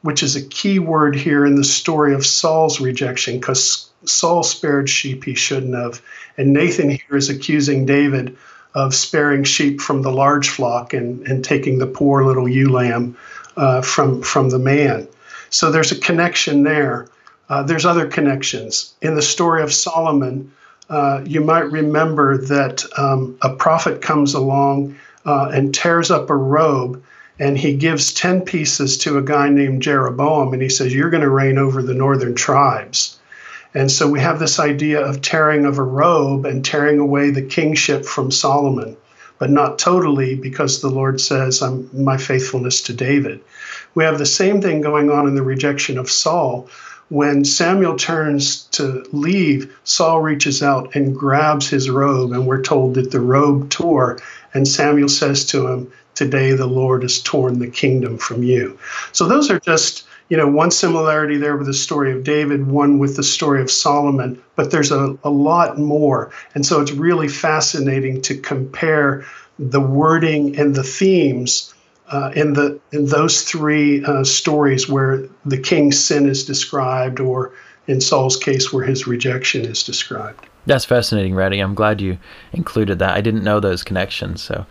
which 0.02 0.22
is 0.22 0.36
a 0.36 0.46
key 0.46 0.78
word 0.78 1.14
here 1.16 1.46
in 1.46 1.54
the 1.54 1.64
story 1.64 2.14
of 2.14 2.26
Saul's 2.26 2.80
rejection, 2.80 3.38
because 3.38 3.88
Saul 4.04 4.42
spared 4.42 4.88
sheep 4.88 5.24
he 5.24 5.34
shouldn't 5.34 5.74
have. 5.74 6.02
And 6.36 6.52
Nathan 6.52 6.90
here 6.90 7.16
is 7.16 7.28
accusing 7.28 7.86
David 7.86 8.36
of 8.74 8.94
sparing 8.94 9.42
sheep 9.44 9.80
from 9.80 10.02
the 10.02 10.12
large 10.12 10.48
flock 10.48 10.94
and, 10.94 11.26
and 11.26 11.44
taking 11.44 11.78
the 11.78 11.86
poor 11.86 12.24
little 12.24 12.48
ewe 12.48 12.70
lamb 12.70 13.16
uh, 13.56 13.82
from, 13.82 14.22
from 14.22 14.50
the 14.50 14.58
man. 14.58 15.08
So 15.50 15.70
there's 15.70 15.92
a 15.92 15.98
connection 15.98 16.62
there. 16.62 17.08
Uh, 17.48 17.62
there's 17.62 17.84
other 17.84 18.06
connections. 18.06 18.94
In 19.02 19.14
the 19.14 19.22
story 19.22 19.62
of 19.62 19.72
Solomon, 19.72 20.52
uh, 20.88 21.22
you 21.24 21.40
might 21.40 21.70
remember 21.70 22.36
that 22.36 22.84
um, 22.96 23.36
a 23.42 23.50
prophet 23.50 24.02
comes 24.02 24.34
along 24.34 24.96
uh, 25.24 25.50
and 25.52 25.74
tears 25.74 26.10
up 26.10 26.30
a 26.30 26.36
robe 26.36 27.02
and 27.38 27.56
he 27.56 27.74
gives 27.74 28.12
10 28.12 28.42
pieces 28.42 28.98
to 28.98 29.16
a 29.16 29.22
guy 29.22 29.48
named 29.48 29.82
Jeroboam 29.82 30.52
and 30.52 30.60
he 30.62 30.68
says, 30.68 30.94
You're 30.94 31.10
going 31.10 31.22
to 31.22 31.30
reign 31.30 31.58
over 31.58 31.82
the 31.82 31.94
northern 31.94 32.34
tribes. 32.34 33.18
And 33.72 33.90
so 33.90 34.08
we 34.08 34.20
have 34.20 34.38
this 34.38 34.58
idea 34.58 35.00
of 35.00 35.22
tearing 35.22 35.64
of 35.64 35.78
a 35.78 35.82
robe 35.82 36.44
and 36.44 36.64
tearing 36.64 36.98
away 36.98 37.30
the 37.30 37.42
kingship 37.42 38.04
from 38.04 38.30
Solomon, 38.30 38.96
but 39.40 39.50
not 39.50 39.78
totally 39.78 40.36
because 40.36 40.80
the 40.80 40.90
Lord 40.90 41.20
says, 41.20 41.62
I'm 41.62 41.90
my 41.92 42.18
faithfulness 42.18 42.82
to 42.82 42.92
David. 42.92 43.40
We 43.96 44.04
have 44.04 44.18
the 44.18 44.26
same 44.26 44.60
thing 44.60 44.82
going 44.82 45.10
on 45.10 45.26
in 45.26 45.34
the 45.34 45.42
rejection 45.42 45.98
of 45.98 46.10
Saul. 46.10 46.68
When 47.08 47.44
Samuel 47.44 47.96
turns 47.96 48.64
to 48.72 49.04
leave, 49.12 49.74
Saul 49.82 50.20
reaches 50.20 50.62
out 50.62 50.94
and 50.94 51.16
grabs 51.16 51.68
his 51.68 51.90
robe, 51.90 52.32
and 52.32 52.46
we're 52.46 52.62
told 52.62 52.94
that 52.94 53.10
the 53.10 53.18
robe 53.20 53.70
tore 53.70 54.20
and 54.54 54.68
Samuel 54.68 55.08
says 55.08 55.44
to 55.46 55.66
him, 55.66 55.92
Today 56.14 56.52
the 56.52 56.66
Lord 56.66 57.02
has 57.02 57.20
torn 57.20 57.60
the 57.60 57.70
kingdom 57.70 58.18
from 58.18 58.42
you. 58.42 58.78
So 59.12 59.26
those 59.26 59.50
are 59.50 59.58
just, 59.60 60.04
you 60.30 60.36
know, 60.36 60.48
one 60.48 60.70
similarity 60.70 61.36
there 61.36 61.56
with 61.56 61.66
the 61.66 61.74
story 61.74 62.12
of 62.12 62.24
David, 62.24 62.68
one 62.68 62.98
with 62.98 63.16
the 63.16 63.22
story 63.22 63.60
of 63.60 63.70
Solomon, 63.70 64.40
but 64.54 64.70
there's 64.70 64.92
a, 64.92 65.18
a 65.24 65.28
lot 65.28 65.76
more. 65.76 66.30
And 66.54 66.64
so 66.64 66.80
it's 66.80 66.92
really 66.92 67.28
fascinating 67.28 68.22
to 68.22 68.36
compare 68.36 69.24
the 69.58 69.80
wording 69.80 70.56
and 70.56 70.74
the 70.74 70.84
themes 70.84 71.74
uh, 72.08 72.32
in 72.34 72.54
the 72.54 72.80
in 72.92 73.06
those 73.06 73.42
three 73.42 74.04
uh, 74.04 74.24
stories 74.24 74.88
where 74.88 75.28
the 75.44 75.58
king's 75.58 76.02
sin 76.02 76.28
is 76.28 76.44
described, 76.44 77.20
or 77.20 77.52
in 77.86 78.00
Saul's 78.00 78.36
case, 78.36 78.72
where 78.72 78.84
his 78.84 79.06
rejection 79.06 79.64
is 79.64 79.82
described. 79.82 80.46
That's 80.66 80.84
fascinating, 80.84 81.34
Randy. 81.34 81.60
I'm 81.60 81.74
glad 81.74 82.00
you 82.00 82.18
included 82.52 82.98
that. 83.00 83.16
I 83.16 83.20
didn't 83.20 83.44
know 83.44 83.60
those 83.60 83.82
connections. 83.82 84.42
So, 84.42 84.66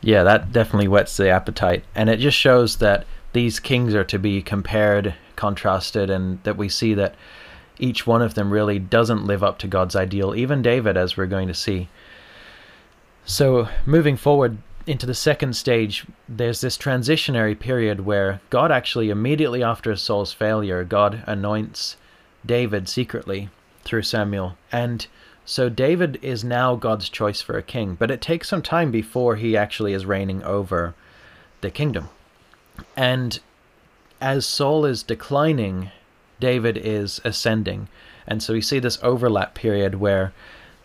yeah, 0.00 0.22
that 0.22 0.52
definitely 0.52 0.88
whets 0.88 1.16
the 1.16 1.30
appetite. 1.30 1.84
And 1.94 2.08
it 2.08 2.18
just 2.18 2.36
shows 2.36 2.76
that 2.76 3.06
these 3.32 3.60
kings 3.60 3.94
are 3.94 4.04
to 4.04 4.18
be 4.18 4.42
compared, 4.42 5.14
contrasted, 5.36 6.10
and 6.10 6.42
that 6.42 6.56
we 6.56 6.68
see 6.68 6.94
that 6.94 7.14
each 7.78 8.06
one 8.06 8.22
of 8.22 8.34
them 8.34 8.52
really 8.52 8.78
doesn't 8.78 9.26
live 9.26 9.42
up 9.42 9.58
to 9.58 9.66
God's 9.66 9.96
ideal, 9.96 10.34
even 10.34 10.62
David, 10.62 10.96
as 10.96 11.16
we're 11.16 11.26
going 11.26 11.48
to 11.48 11.54
see. 11.54 11.88
So, 13.24 13.68
moving 13.86 14.16
forward 14.16 14.58
into 14.86 15.06
the 15.06 15.14
second 15.14 15.54
stage, 15.54 16.04
there's 16.28 16.60
this 16.60 16.76
transitionary 16.76 17.58
period 17.58 18.00
where 18.00 18.40
God 18.50 18.72
actually, 18.72 19.10
immediately 19.10 19.62
after 19.62 19.94
Saul's 19.96 20.32
failure, 20.32 20.84
God 20.84 21.22
anoints 21.26 21.96
David 22.44 22.88
secretly 22.88 23.48
through 23.84 24.02
Samuel. 24.02 24.56
And 24.70 25.06
so 25.44 25.68
David 25.68 26.18
is 26.22 26.44
now 26.44 26.76
God's 26.76 27.08
choice 27.08 27.40
for 27.40 27.56
a 27.56 27.62
king, 27.62 27.96
but 27.98 28.10
it 28.10 28.20
takes 28.20 28.48
some 28.48 28.62
time 28.62 28.90
before 28.90 29.36
he 29.36 29.56
actually 29.56 29.92
is 29.92 30.06
reigning 30.06 30.42
over 30.42 30.94
the 31.60 31.70
kingdom. 31.70 32.08
And 32.96 33.40
as 34.20 34.46
Saul 34.46 34.84
is 34.84 35.02
declining, 35.02 35.90
David 36.40 36.76
is 36.76 37.20
ascending. 37.24 37.88
And 38.26 38.42
so 38.42 38.52
we 38.52 38.60
see 38.60 38.78
this 38.78 38.98
overlap 39.02 39.54
period 39.54 39.96
where 39.96 40.32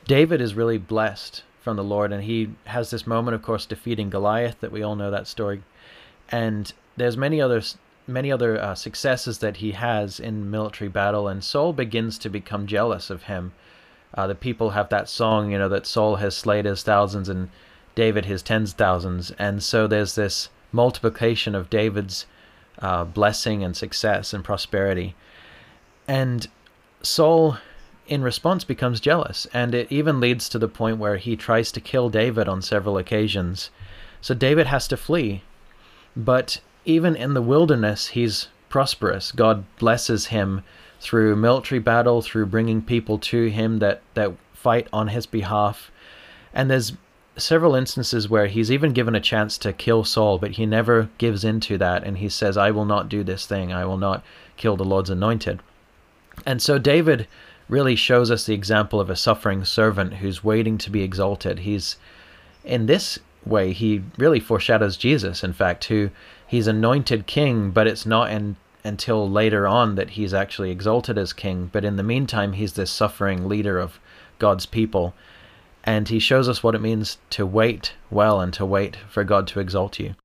David 0.05 0.41
is 0.41 0.55
really 0.55 0.77
blessed 0.77 1.43
from 1.61 1.75
the 1.75 1.83
Lord, 1.83 2.13
and 2.13 2.23
he 2.23 2.51
has 2.65 2.89
this 2.91 3.05
moment, 3.05 3.35
of 3.35 3.41
course, 3.41 3.65
defeating 3.65 4.09
Goliath, 4.09 4.59
that 4.61 4.71
we 4.71 4.81
all 4.81 4.95
know 4.95 5.11
that 5.11 5.27
story. 5.27 5.63
And 6.29 6.71
there's 6.95 7.17
many 7.17 7.41
others 7.41 7.77
many 8.07 8.31
other 8.31 8.59
uh, 8.59 8.73
successes 8.73 9.39
that 9.39 9.57
he 9.57 9.73
has 9.73 10.19
in 10.19 10.49
military 10.49 10.87
battle, 10.87 11.27
and 11.27 11.43
Saul 11.43 11.73
begins 11.73 12.17
to 12.19 12.29
become 12.29 12.65
jealous 12.65 13.09
of 13.09 13.23
him. 13.23 13.51
Uh, 14.13 14.27
the 14.27 14.35
people 14.35 14.69
have 14.69 14.89
that 14.89 15.09
song, 15.09 15.51
you 15.51 15.57
know, 15.57 15.67
that 15.69 15.85
Saul 15.85 16.15
has 16.15 16.35
slayed 16.35 16.63
his 16.65 16.83
thousands 16.83 17.27
and 17.27 17.49
David 17.95 18.25
his 18.25 18.41
tens 18.41 18.71
thousands, 18.71 19.31
and 19.31 19.61
so 19.61 19.87
there's 19.87 20.15
this 20.15 20.49
multiplication 20.83 21.55
of 21.55 21.69
David's 21.69 22.25
uh, 22.79 23.03
blessing 23.03 23.63
and 23.63 23.75
success 23.75 24.33
and 24.33 24.43
prosperity. 24.43 25.15
And 26.07 26.47
Saul, 27.01 27.57
in 28.07 28.21
response, 28.21 28.63
becomes 28.63 28.99
jealous, 28.99 29.47
and 29.53 29.73
it 29.73 29.91
even 29.91 30.19
leads 30.19 30.47
to 30.49 30.59
the 30.59 30.67
point 30.67 30.97
where 30.99 31.17
he 31.17 31.35
tries 31.35 31.71
to 31.71 31.81
kill 31.81 32.09
David 32.09 32.47
on 32.47 32.61
several 32.61 32.97
occasions. 32.97 33.71
So 34.21 34.33
David 34.33 34.67
has 34.67 34.87
to 34.87 34.97
flee. 34.97 35.41
But 36.15 36.61
even 36.85 37.15
in 37.15 37.33
the 37.33 37.41
wilderness, 37.41 38.07
he's 38.09 38.47
prosperous. 38.69 39.31
God 39.31 39.63
blesses 39.77 40.27
him 40.27 40.63
through 40.99 41.35
military 41.35 41.79
battle, 41.79 42.21
through 42.21 42.47
bringing 42.47 42.81
people 42.81 43.17
to 43.19 43.47
him 43.47 43.79
that, 43.79 44.01
that 44.13 44.31
fight 44.53 44.87
on 44.91 45.09
his 45.09 45.25
behalf. 45.25 45.91
And 46.53 46.69
there's 46.69 46.93
several 47.37 47.75
instances 47.75 48.29
where 48.29 48.47
he's 48.47 48.71
even 48.71 48.93
given 48.93 49.15
a 49.15 49.21
chance 49.21 49.57
to 49.59 49.71
kill 49.73 50.03
Saul, 50.03 50.37
but 50.37 50.51
he 50.51 50.65
never 50.65 51.09
gives 51.17 51.43
in 51.43 51.59
to 51.61 51.77
that. 51.77 52.03
And 52.03 52.17
he 52.17 52.29
says, 52.29 52.57
I 52.57 52.71
will 52.71 52.85
not 52.85 53.09
do 53.09 53.23
this 53.23 53.45
thing. 53.45 53.71
I 53.71 53.85
will 53.85 53.97
not 53.97 54.23
kill 54.57 54.75
the 54.75 54.83
Lord's 54.83 55.09
anointed. 55.09 55.61
And 56.45 56.61
so 56.61 56.77
David 56.77 57.27
really 57.69 57.95
shows 57.95 58.31
us 58.31 58.45
the 58.45 58.53
example 58.53 58.99
of 58.99 59.09
a 59.09 59.15
suffering 59.15 59.65
servant 59.65 60.15
who's 60.15 60.43
waiting 60.43 60.77
to 60.79 60.89
be 60.89 61.03
exalted. 61.03 61.59
He's, 61.59 61.97
in 62.63 62.85
this 62.85 63.19
way, 63.45 63.73
he 63.73 64.03
really 64.17 64.39
foreshadows 64.39 64.97
Jesus, 64.97 65.43
in 65.43 65.53
fact, 65.53 65.85
who 65.85 66.09
he's 66.45 66.67
anointed 66.67 67.27
king, 67.27 67.71
but 67.71 67.87
it's 67.87 68.05
not 68.05 68.31
in, 68.31 68.55
until 68.83 69.29
later 69.29 69.67
on 69.67 69.95
that 69.95 70.11
he's 70.11 70.33
actually 70.33 70.71
exalted 70.71 71.17
as 71.17 71.33
king. 71.33 71.69
But 71.71 71.83
in 71.83 71.97
the 71.97 72.03
meantime, 72.03 72.53
he's 72.53 72.73
this 72.73 72.91
suffering 72.91 73.47
leader 73.47 73.79
of 73.79 73.99
God's 74.39 74.65
people. 74.65 75.13
And 75.87 76.09
he 76.09 76.19
shows 76.19 76.49
us 76.49 76.61
what 76.61 76.75
it 76.75 76.81
means 76.81 77.17
to 77.29 77.45
wait 77.45 77.93
well 78.11 78.41
and 78.41 78.53
to 78.53 78.65
wait 78.65 78.97
for 79.09 79.23
God 79.23 79.47
to 79.47 79.61
exalt 79.61 79.99
you. 79.99 80.15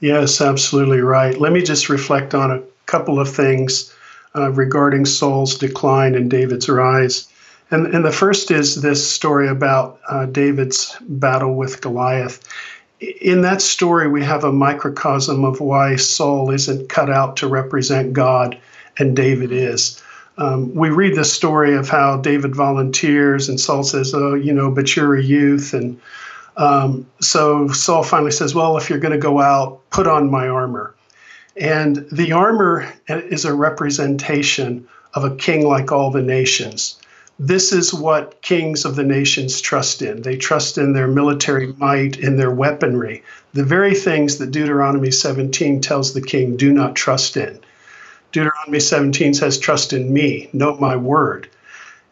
Yes, 0.00 0.40
absolutely 0.40 1.00
right. 1.00 1.38
Let 1.38 1.52
me 1.52 1.62
just 1.62 1.90
reflect 1.90 2.34
on 2.34 2.50
a 2.50 2.62
couple 2.86 3.20
of 3.20 3.28
things 3.28 3.94
uh, 4.34 4.50
regarding 4.50 5.04
Saul's 5.04 5.56
decline 5.56 6.14
and 6.14 6.30
David's 6.30 6.70
rise. 6.70 7.28
And, 7.70 7.86
and 7.94 8.04
the 8.04 8.12
first 8.12 8.50
is 8.50 8.80
this 8.80 9.08
story 9.08 9.46
about 9.46 10.00
uh, 10.08 10.24
David's 10.26 10.96
battle 11.02 11.54
with 11.54 11.82
Goliath. 11.82 12.40
In 13.20 13.42
that 13.42 13.60
story, 13.60 14.08
we 14.08 14.24
have 14.24 14.42
a 14.42 14.52
microcosm 14.52 15.44
of 15.44 15.60
why 15.60 15.96
Saul 15.96 16.50
isn't 16.50 16.88
cut 16.88 17.10
out 17.10 17.36
to 17.36 17.46
represent 17.46 18.14
God 18.14 18.58
and 18.98 19.14
David 19.14 19.52
is. 19.52 20.02
Um, 20.42 20.74
we 20.74 20.90
read 20.90 21.14
this 21.14 21.32
story 21.32 21.76
of 21.76 21.88
how 21.88 22.16
David 22.16 22.56
volunteers, 22.56 23.48
and 23.48 23.60
Saul 23.60 23.84
says, 23.84 24.12
Oh, 24.12 24.34
you 24.34 24.52
know, 24.52 24.72
but 24.72 24.96
you're 24.96 25.14
a 25.14 25.22
youth. 25.22 25.72
And 25.72 26.00
um, 26.56 27.06
so 27.20 27.68
Saul 27.68 28.02
finally 28.02 28.32
says, 28.32 28.52
Well, 28.52 28.76
if 28.76 28.90
you're 28.90 28.98
going 28.98 29.12
to 29.12 29.18
go 29.18 29.40
out, 29.40 29.80
put 29.90 30.08
on 30.08 30.30
my 30.30 30.48
armor. 30.48 30.94
And 31.56 32.08
the 32.10 32.32
armor 32.32 32.92
is 33.08 33.44
a 33.44 33.54
representation 33.54 34.88
of 35.14 35.24
a 35.24 35.36
king 35.36 35.64
like 35.64 35.92
all 35.92 36.10
the 36.10 36.22
nations 36.22 36.98
this 37.38 37.72
is 37.72 37.92
what 37.92 38.40
kings 38.42 38.84
of 38.84 38.94
the 38.94 39.02
nations 39.02 39.60
trust 39.60 40.00
in. 40.00 40.22
They 40.22 40.36
trust 40.36 40.78
in 40.78 40.92
their 40.92 41.08
military 41.08 41.72
might, 41.78 42.16
in 42.18 42.36
their 42.36 42.52
weaponry, 42.52 43.24
the 43.52 43.64
very 43.64 43.96
things 43.96 44.38
that 44.38 44.52
Deuteronomy 44.52 45.10
17 45.10 45.80
tells 45.80 46.12
the 46.12 46.20
king 46.20 46.56
do 46.56 46.72
not 46.72 46.94
trust 46.94 47.36
in. 47.36 47.58
Deuteronomy 48.32 48.80
17 48.80 49.34
says, 49.34 49.58
Trust 49.58 49.92
in 49.92 50.12
me, 50.12 50.48
know 50.52 50.74
my 50.76 50.96
word. 50.96 51.48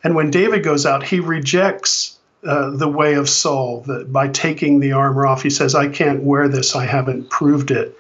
And 0.05 0.15
when 0.15 0.31
David 0.31 0.63
goes 0.63 0.87
out, 0.87 1.03
he 1.03 1.21
rejects 1.21 2.19
uh, 2.45 2.71
the 2.71 2.89
way 2.89 3.15
of 3.15 3.29
Saul 3.29 3.83
that 3.87 4.13
by 4.13 4.29
taking 4.29 4.81
the 4.81 4.93
armor 4.93 5.27
off. 5.27 5.43
He 5.43 5.51
says, 5.51 5.75
I 5.75 5.89
can't 5.89 6.23
wear 6.23 6.49
this, 6.49 6.75
I 6.75 6.87
haven't 6.87 7.29
proved 7.29 7.71
it. 7.71 7.97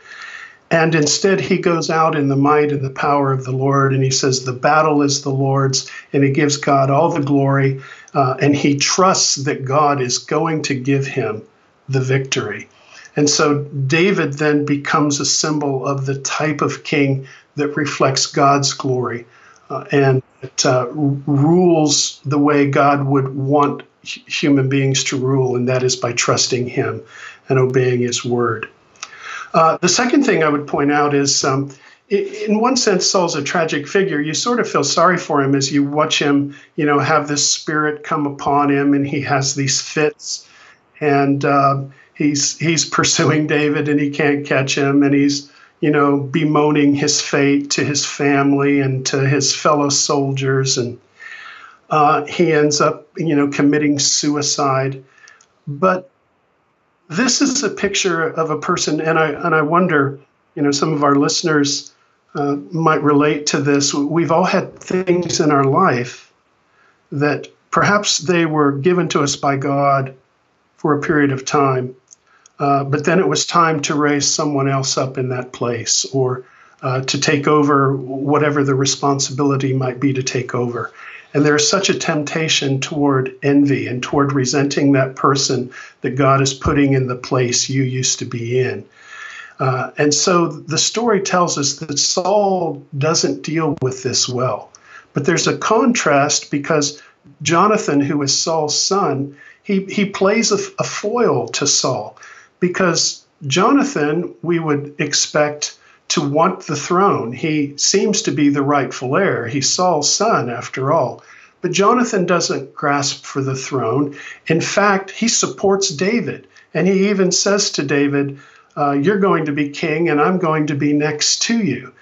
And 0.70 0.94
instead, 0.94 1.40
he 1.40 1.58
goes 1.58 1.90
out 1.90 2.14
in 2.14 2.28
the 2.28 2.36
might 2.36 2.70
and 2.70 2.82
the 2.82 2.90
power 2.90 3.32
of 3.32 3.44
the 3.44 3.52
Lord, 3.52 3.92
and 3.92 4.04
he 4.04 4.10
says, 4.10 4.44
The 4.44 4.52
battle 4.52 5.02
is 5.02 5.22
the 5.22 5.30
Lord's, 5.30 5.90
and 6.12 6.22
he 6.22 6.30
gives 6.30 6.56
God 6.56 6.90
all 6.90 7.10
the 7.10 7.20
glory, 7.20 7.82
uh, 8.14 8.36
and 8.40 8.54
he 8.54 8.76
trusts 8.76 9.34
that 9.36 9.64
God 9.64 10.00
is 10.00 10.18
going 10.18 10.62
to 10.62 10.74
give 10.74 11.06
him 11.06 11.42
the 11.88 12.00
victory. 12.00 12.68
And 13.16 13.28
so 13.28 13.64
David 13.64 14.34
then 14.34 14.64
becomes 14.64 15.18
a 15.18 15.26
symbol 15.26 15.84
of 15.84 16.06
the 16.06 16.18
type 16.20 16.62
of 16.62 16.84
king 16.84 17.26
that 17.56 17.76
reflects 17.76 18.26
God's 18.26 18.72
glory 18.72 19.26
uh, 19.70 19.84
and 19.92 20.22
it 20.42 20.66
uh, 20.66 20.88
rules 20.90 22.20
the 22.24 22.38
way 22.38 22.68
God 22.68 23.06
would 23.06 23.34
want 23.34 23.82
human 24.02 24.68
beings 24.68 25.04
to 25.04 25.16
rule, 25.16 25.56
and 25.56 25.68
that 25.68 25.82
is 25.82 25.94
by 25.94 26.12
trusting 26.12 26.66
him 26.66 27.02
and 27.48 27.58
obeying 27.58 28.00
his 28.00 28.24
word. 28.24 28.68
Uh, 29.54 29.76
the 29.78 29.88
second 29.88 30.24
thing 30.24 30.42
I 30.42 30.48
would 30.48 30.66
point 30.66 30.90
out 30.90 31.14
is, 31.14 31.44
um, 31.44 31.70
in 32.08 32.60
one 32.60 32.76
sense, 32.76 33.08
Saul's 33.08 33.36
a 33.36 33.42
tragic 33.42 33.86
figure. 33.86 34.20
You 34.20 34.34
sort 34.34 34.58
of 34.58 34.68
feel 34.68 34.82
sorry 34.82 35.16
for 35.16 35.42
him 35.42 35.54
as 35.54 35.70
you 35.70 35.84
watch 35.84 36.18
him, 36.18 36.56
you 36.74 36.84
know, 36.84 36.98
have 36.98 37.28
this 37.28 37.48
spirit 37.48 38.02
come 38.02 38.26
upon 38.26 38.70
him, 38.70 38.94
and 38.94 39.06
he 39.06 39.20
has 39.20 39.54
these 39.54 39.80
fits, 39.80 40.48
and 41.00 41.44
uh, 41.44 41.82
he's 42.14 42.58
he's 42.58 42.84
pursuing 42.84 43.46
David, 43.46 43.88
and 43.88 44.00
he 44.00 44.10
can't 44.10 44.46
catch 44.46 44.76
him, 44.76 45.02
and 45.02 45.14
he's 45.14 45.49
you 45.80 45.90
know 45.90 46.18
bemoaning 46.18 46.94
his 46.94 47.20
fate 47.20 47.70
to 47.70 47.84
his 47.84 48.06
family 48.06 48.80
and 48.80 49.04
to 49.06 49.26
his 49.26 49.54
fellow 49.54 49.88
soldiers, 49.88 50.78
and 50.78 50.98
uh, 51.90 52.24
he 52.26 52.52
ends 52.52 52.80
up, 52.80 53.08
you 53.16 53.34
know, 53.34 53.48
committing 53.48 53.98
suicide. 53.98 55.02
But 55.66 56.10
this 57.08 57.42
is 57.42 57.62
a 57.62 57.70
picture 57.70 58.22
of 58.28 58.50
a 58.50 58.58
person, 58.58 59.00
and 59.00 59.18
I 59.18 59.30
and 59.30 59.54
I 59.54 59.62
wonder, 59.62 60.18
you 60.54 60.62
know, 60.62 60.70
some 60.70 60.92
of 60.92 61.02
our 61.02 61.16
listeners 61.16 61.92
uh, 62.34 62.56
might 62.70 63.02
relate 63.02 63.46
to 63.46 63.60
this. 63.60 63.92
We've 63.92 64.30
all 64.30 64.44
had 64.44 64.78
things 64.78 65.40
in 65.40 65.50
our 65.50 65.64
life 65.64 66.32
that 67.10 67.48
perhaps 67.70 68.18
they 68.18 68.46
were 68.46 68.72
given 68.72 69.08
to 69.08 69.22
us 69.22 69.34
by 69.36 69.56
God 69.56 70.14
for 70.76 70.96
a 70.96 71.00
period 71.00 71.32
of 71.32 71.44
time, 71.44 71.94
uh, 72.60 72.84
but 72.84 73.04
then 73.06 73.18
it 73.18 73.26
was 73.26 73.46
time 73.46 73.80
to 73.80 73.94
raise 73.94 74.28
someone 74.28 74.68
else 74.68 74.98
up 74.98 75.16
in 75.16 75.30
that 75.30 75.50
place 75.52 76.04
or 76.12 76.44
uh, 76.82 77.00
to 77.00 77.18
take 77.18 77.48
over 77.48 77.96
whatever 77.96 78.62
the 78.62 78.74
responsibility 78.74 79.72
might 79.72 79.98
be 79.98 80.12
to 80.12 80.22
take 80.22 80.54
over. 80.54 80.92
And 81.32 81.44
there's 81.44 81.66
such 81.66 81.88
a 81.88 81.98
temptation 81.98 82.80
toward 82.80 83.34
envy 83.42 83.86
and 83.86 84.02
toward 84.02 84.32
resenting 84.32 84.92
that 84.92 85.16
person 85.16 85.72
that 86.02 86.16
God 86.16 86.42
is 86.42 86.52
putting 86.52 86.92
in 86.92 87.06
the 87.06 87.16
place 87.16 87.70
you 87.70 87.82
used 87.82 88.18
to 88.18 88.24
be 88.26 88.60
in. 88.60 88.84
Uh, 89.58 89.90
and 89.96 90.12
so 90.12 90.48
the 90.48 90.78
story 90.78 91.20
tells 91.20 91.56
us 91.56 91.76
that 91.76 91.98
Saul 91.98 92.82
doesn't 92.98 93.42
deal 93.42 93.76
with 93.80 94.02
this 94.02 94.28
well. 94.28 94.70
But 95.14 95.24
there's 95.24 95.46
a 95.46 95.56
contrast 95.56 96.50
because 96.50 97.00
Jonathan, 97.42 98.00
who 98.00 98.20
is 98.22 98.38
Saul's 98.38 98.78
son, 98.78 99.36
he, 99.62 99.84
he 99.84 100.04
plays 100.04 100.52
a, 100.52 100.58
a 100.78 100.84
foil 100.84 101.48
to 101.48 101.66
Saul 101.66 102.18
because 102.60 103.24
Jonathan, 103.46 104.34
we 104.42 104.58
would 104.58 104.94
expect 104.98 105.76
to 106.08 106.20
want 106.20 106.60
the 106.60 106.76
throne. 106.76 107.32
He 107.32 107.74
seems 107.76 108.22
to 108.22 108.32
be 108.32 108.48
the 108.48 108.62
rightful 108.62 109.16
heir. 109.16 109.46
He's 109.46 109.72
Saul's 109.72 110.12
son, 110.12 110.50
after 110.50 110.92
all. 110.92 111.22
But 111.62 111.72
Jonathan 111.72 112.26
doesn't 112.26 112.74
grasp 112.74 113.24
for 113.24 113.42
the 113.42 113.54
throne. 113.54 114.16
In 114.46 114.60
fact, 114.60 115.10
he 115.10 115.28
supports 115.28 115.88
David. 115.90 116.46
And 116.74 116.86
he 116.86 117.10
even 117.10 117.32
says 117.32 117.70
to 117.72 117.82
David, 117.82 118.38
uh, 118.76 118.92
You're 118.92 119.18
going 119.18 119.46
to 119.46 119.52
be 119.52 119.70
king, 119.70 120.08
and 120.08 120.20
I'm 120.20 120.38
going 120.38 120.66
to 120.68 120.74
be 120.74 120.92
next 120.92 121.42
to 121.42 121.58
you. 121.58 121.92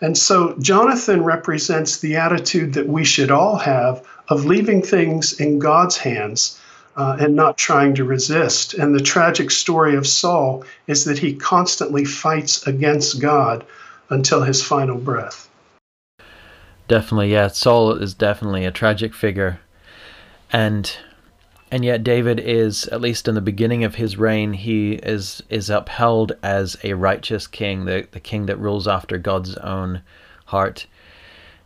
And 0.00 0.18
so 0.18 0.56
Jonathan 0.58 1.24
represents 1.24 1.98
the 1.98 2.16
attitude 2.16 2.74
that 2.74 2.88
we 2.88 3.04
should 3.04 3.30
all 3.30 3.56
have 3.56 4.06
of 4.28 4.44
leaving 4.44 4.82
things 4.82 5.40
in 5.40 5.58
God's 5.58 5.96
hands 5.96 6.58
uh, 6.96 7.16
and 7.20 7.34
not 7.34 7.58
trying 7.58 7.94
to 7.94 8.04
resist. 8.04 8.74
And 8.74 8.94
the 8.94 9.02
tragic 9.02 9.50
story 9.50 9.96
of 9.96 10.06
Saul 10.06 10.64
is 10.86 11.04
that 11.04 11.18
he 11.18 11.34
constantly 11.34 12.04
fights 12.04 12.66
against 12.66 13.20
God 13.20 13.64
until 14.10 14.42
his 14.42 14.62
final 14.62 14.96
breath. 14.96 15.48
Definitely, 16.86 17.32
yeah. 17.32 17.48
Saul 17.48 17.92
is 17.92 18.14
definitely 18.14 18.64
a 18.64 18.70
tragic 18.70 19.14
figure. 19.14 19.60
And 20.52 20.94
and 21.70 21.84
yet 21.84 22.04
David 22.04 22.38
is 22.38 22.86
at 22.88 23.00
least 23.00 23.26
in 23.26 23.34
the 23.34 23.40
beginning 23.40 23.82
of 23.82 23.96
his 23.96 24.16
reign 24.16 24.52
he 24.52 24.92
is 24.92 25.42
is 25.48 25.70
upheld 25.70 26.32
as 26.42 26.76
a 26.84 26.92
righteous 26.92 27.48
king 27.48 27.84
the 27.84 28.06
the 28.12 28.20
king 28.20 28.46
that 28.46 28.60
rules 28.60 28.86
after 28.86 29.18
God's 29.18 29.56
own 29.56 30.02
heart 30.46 30.86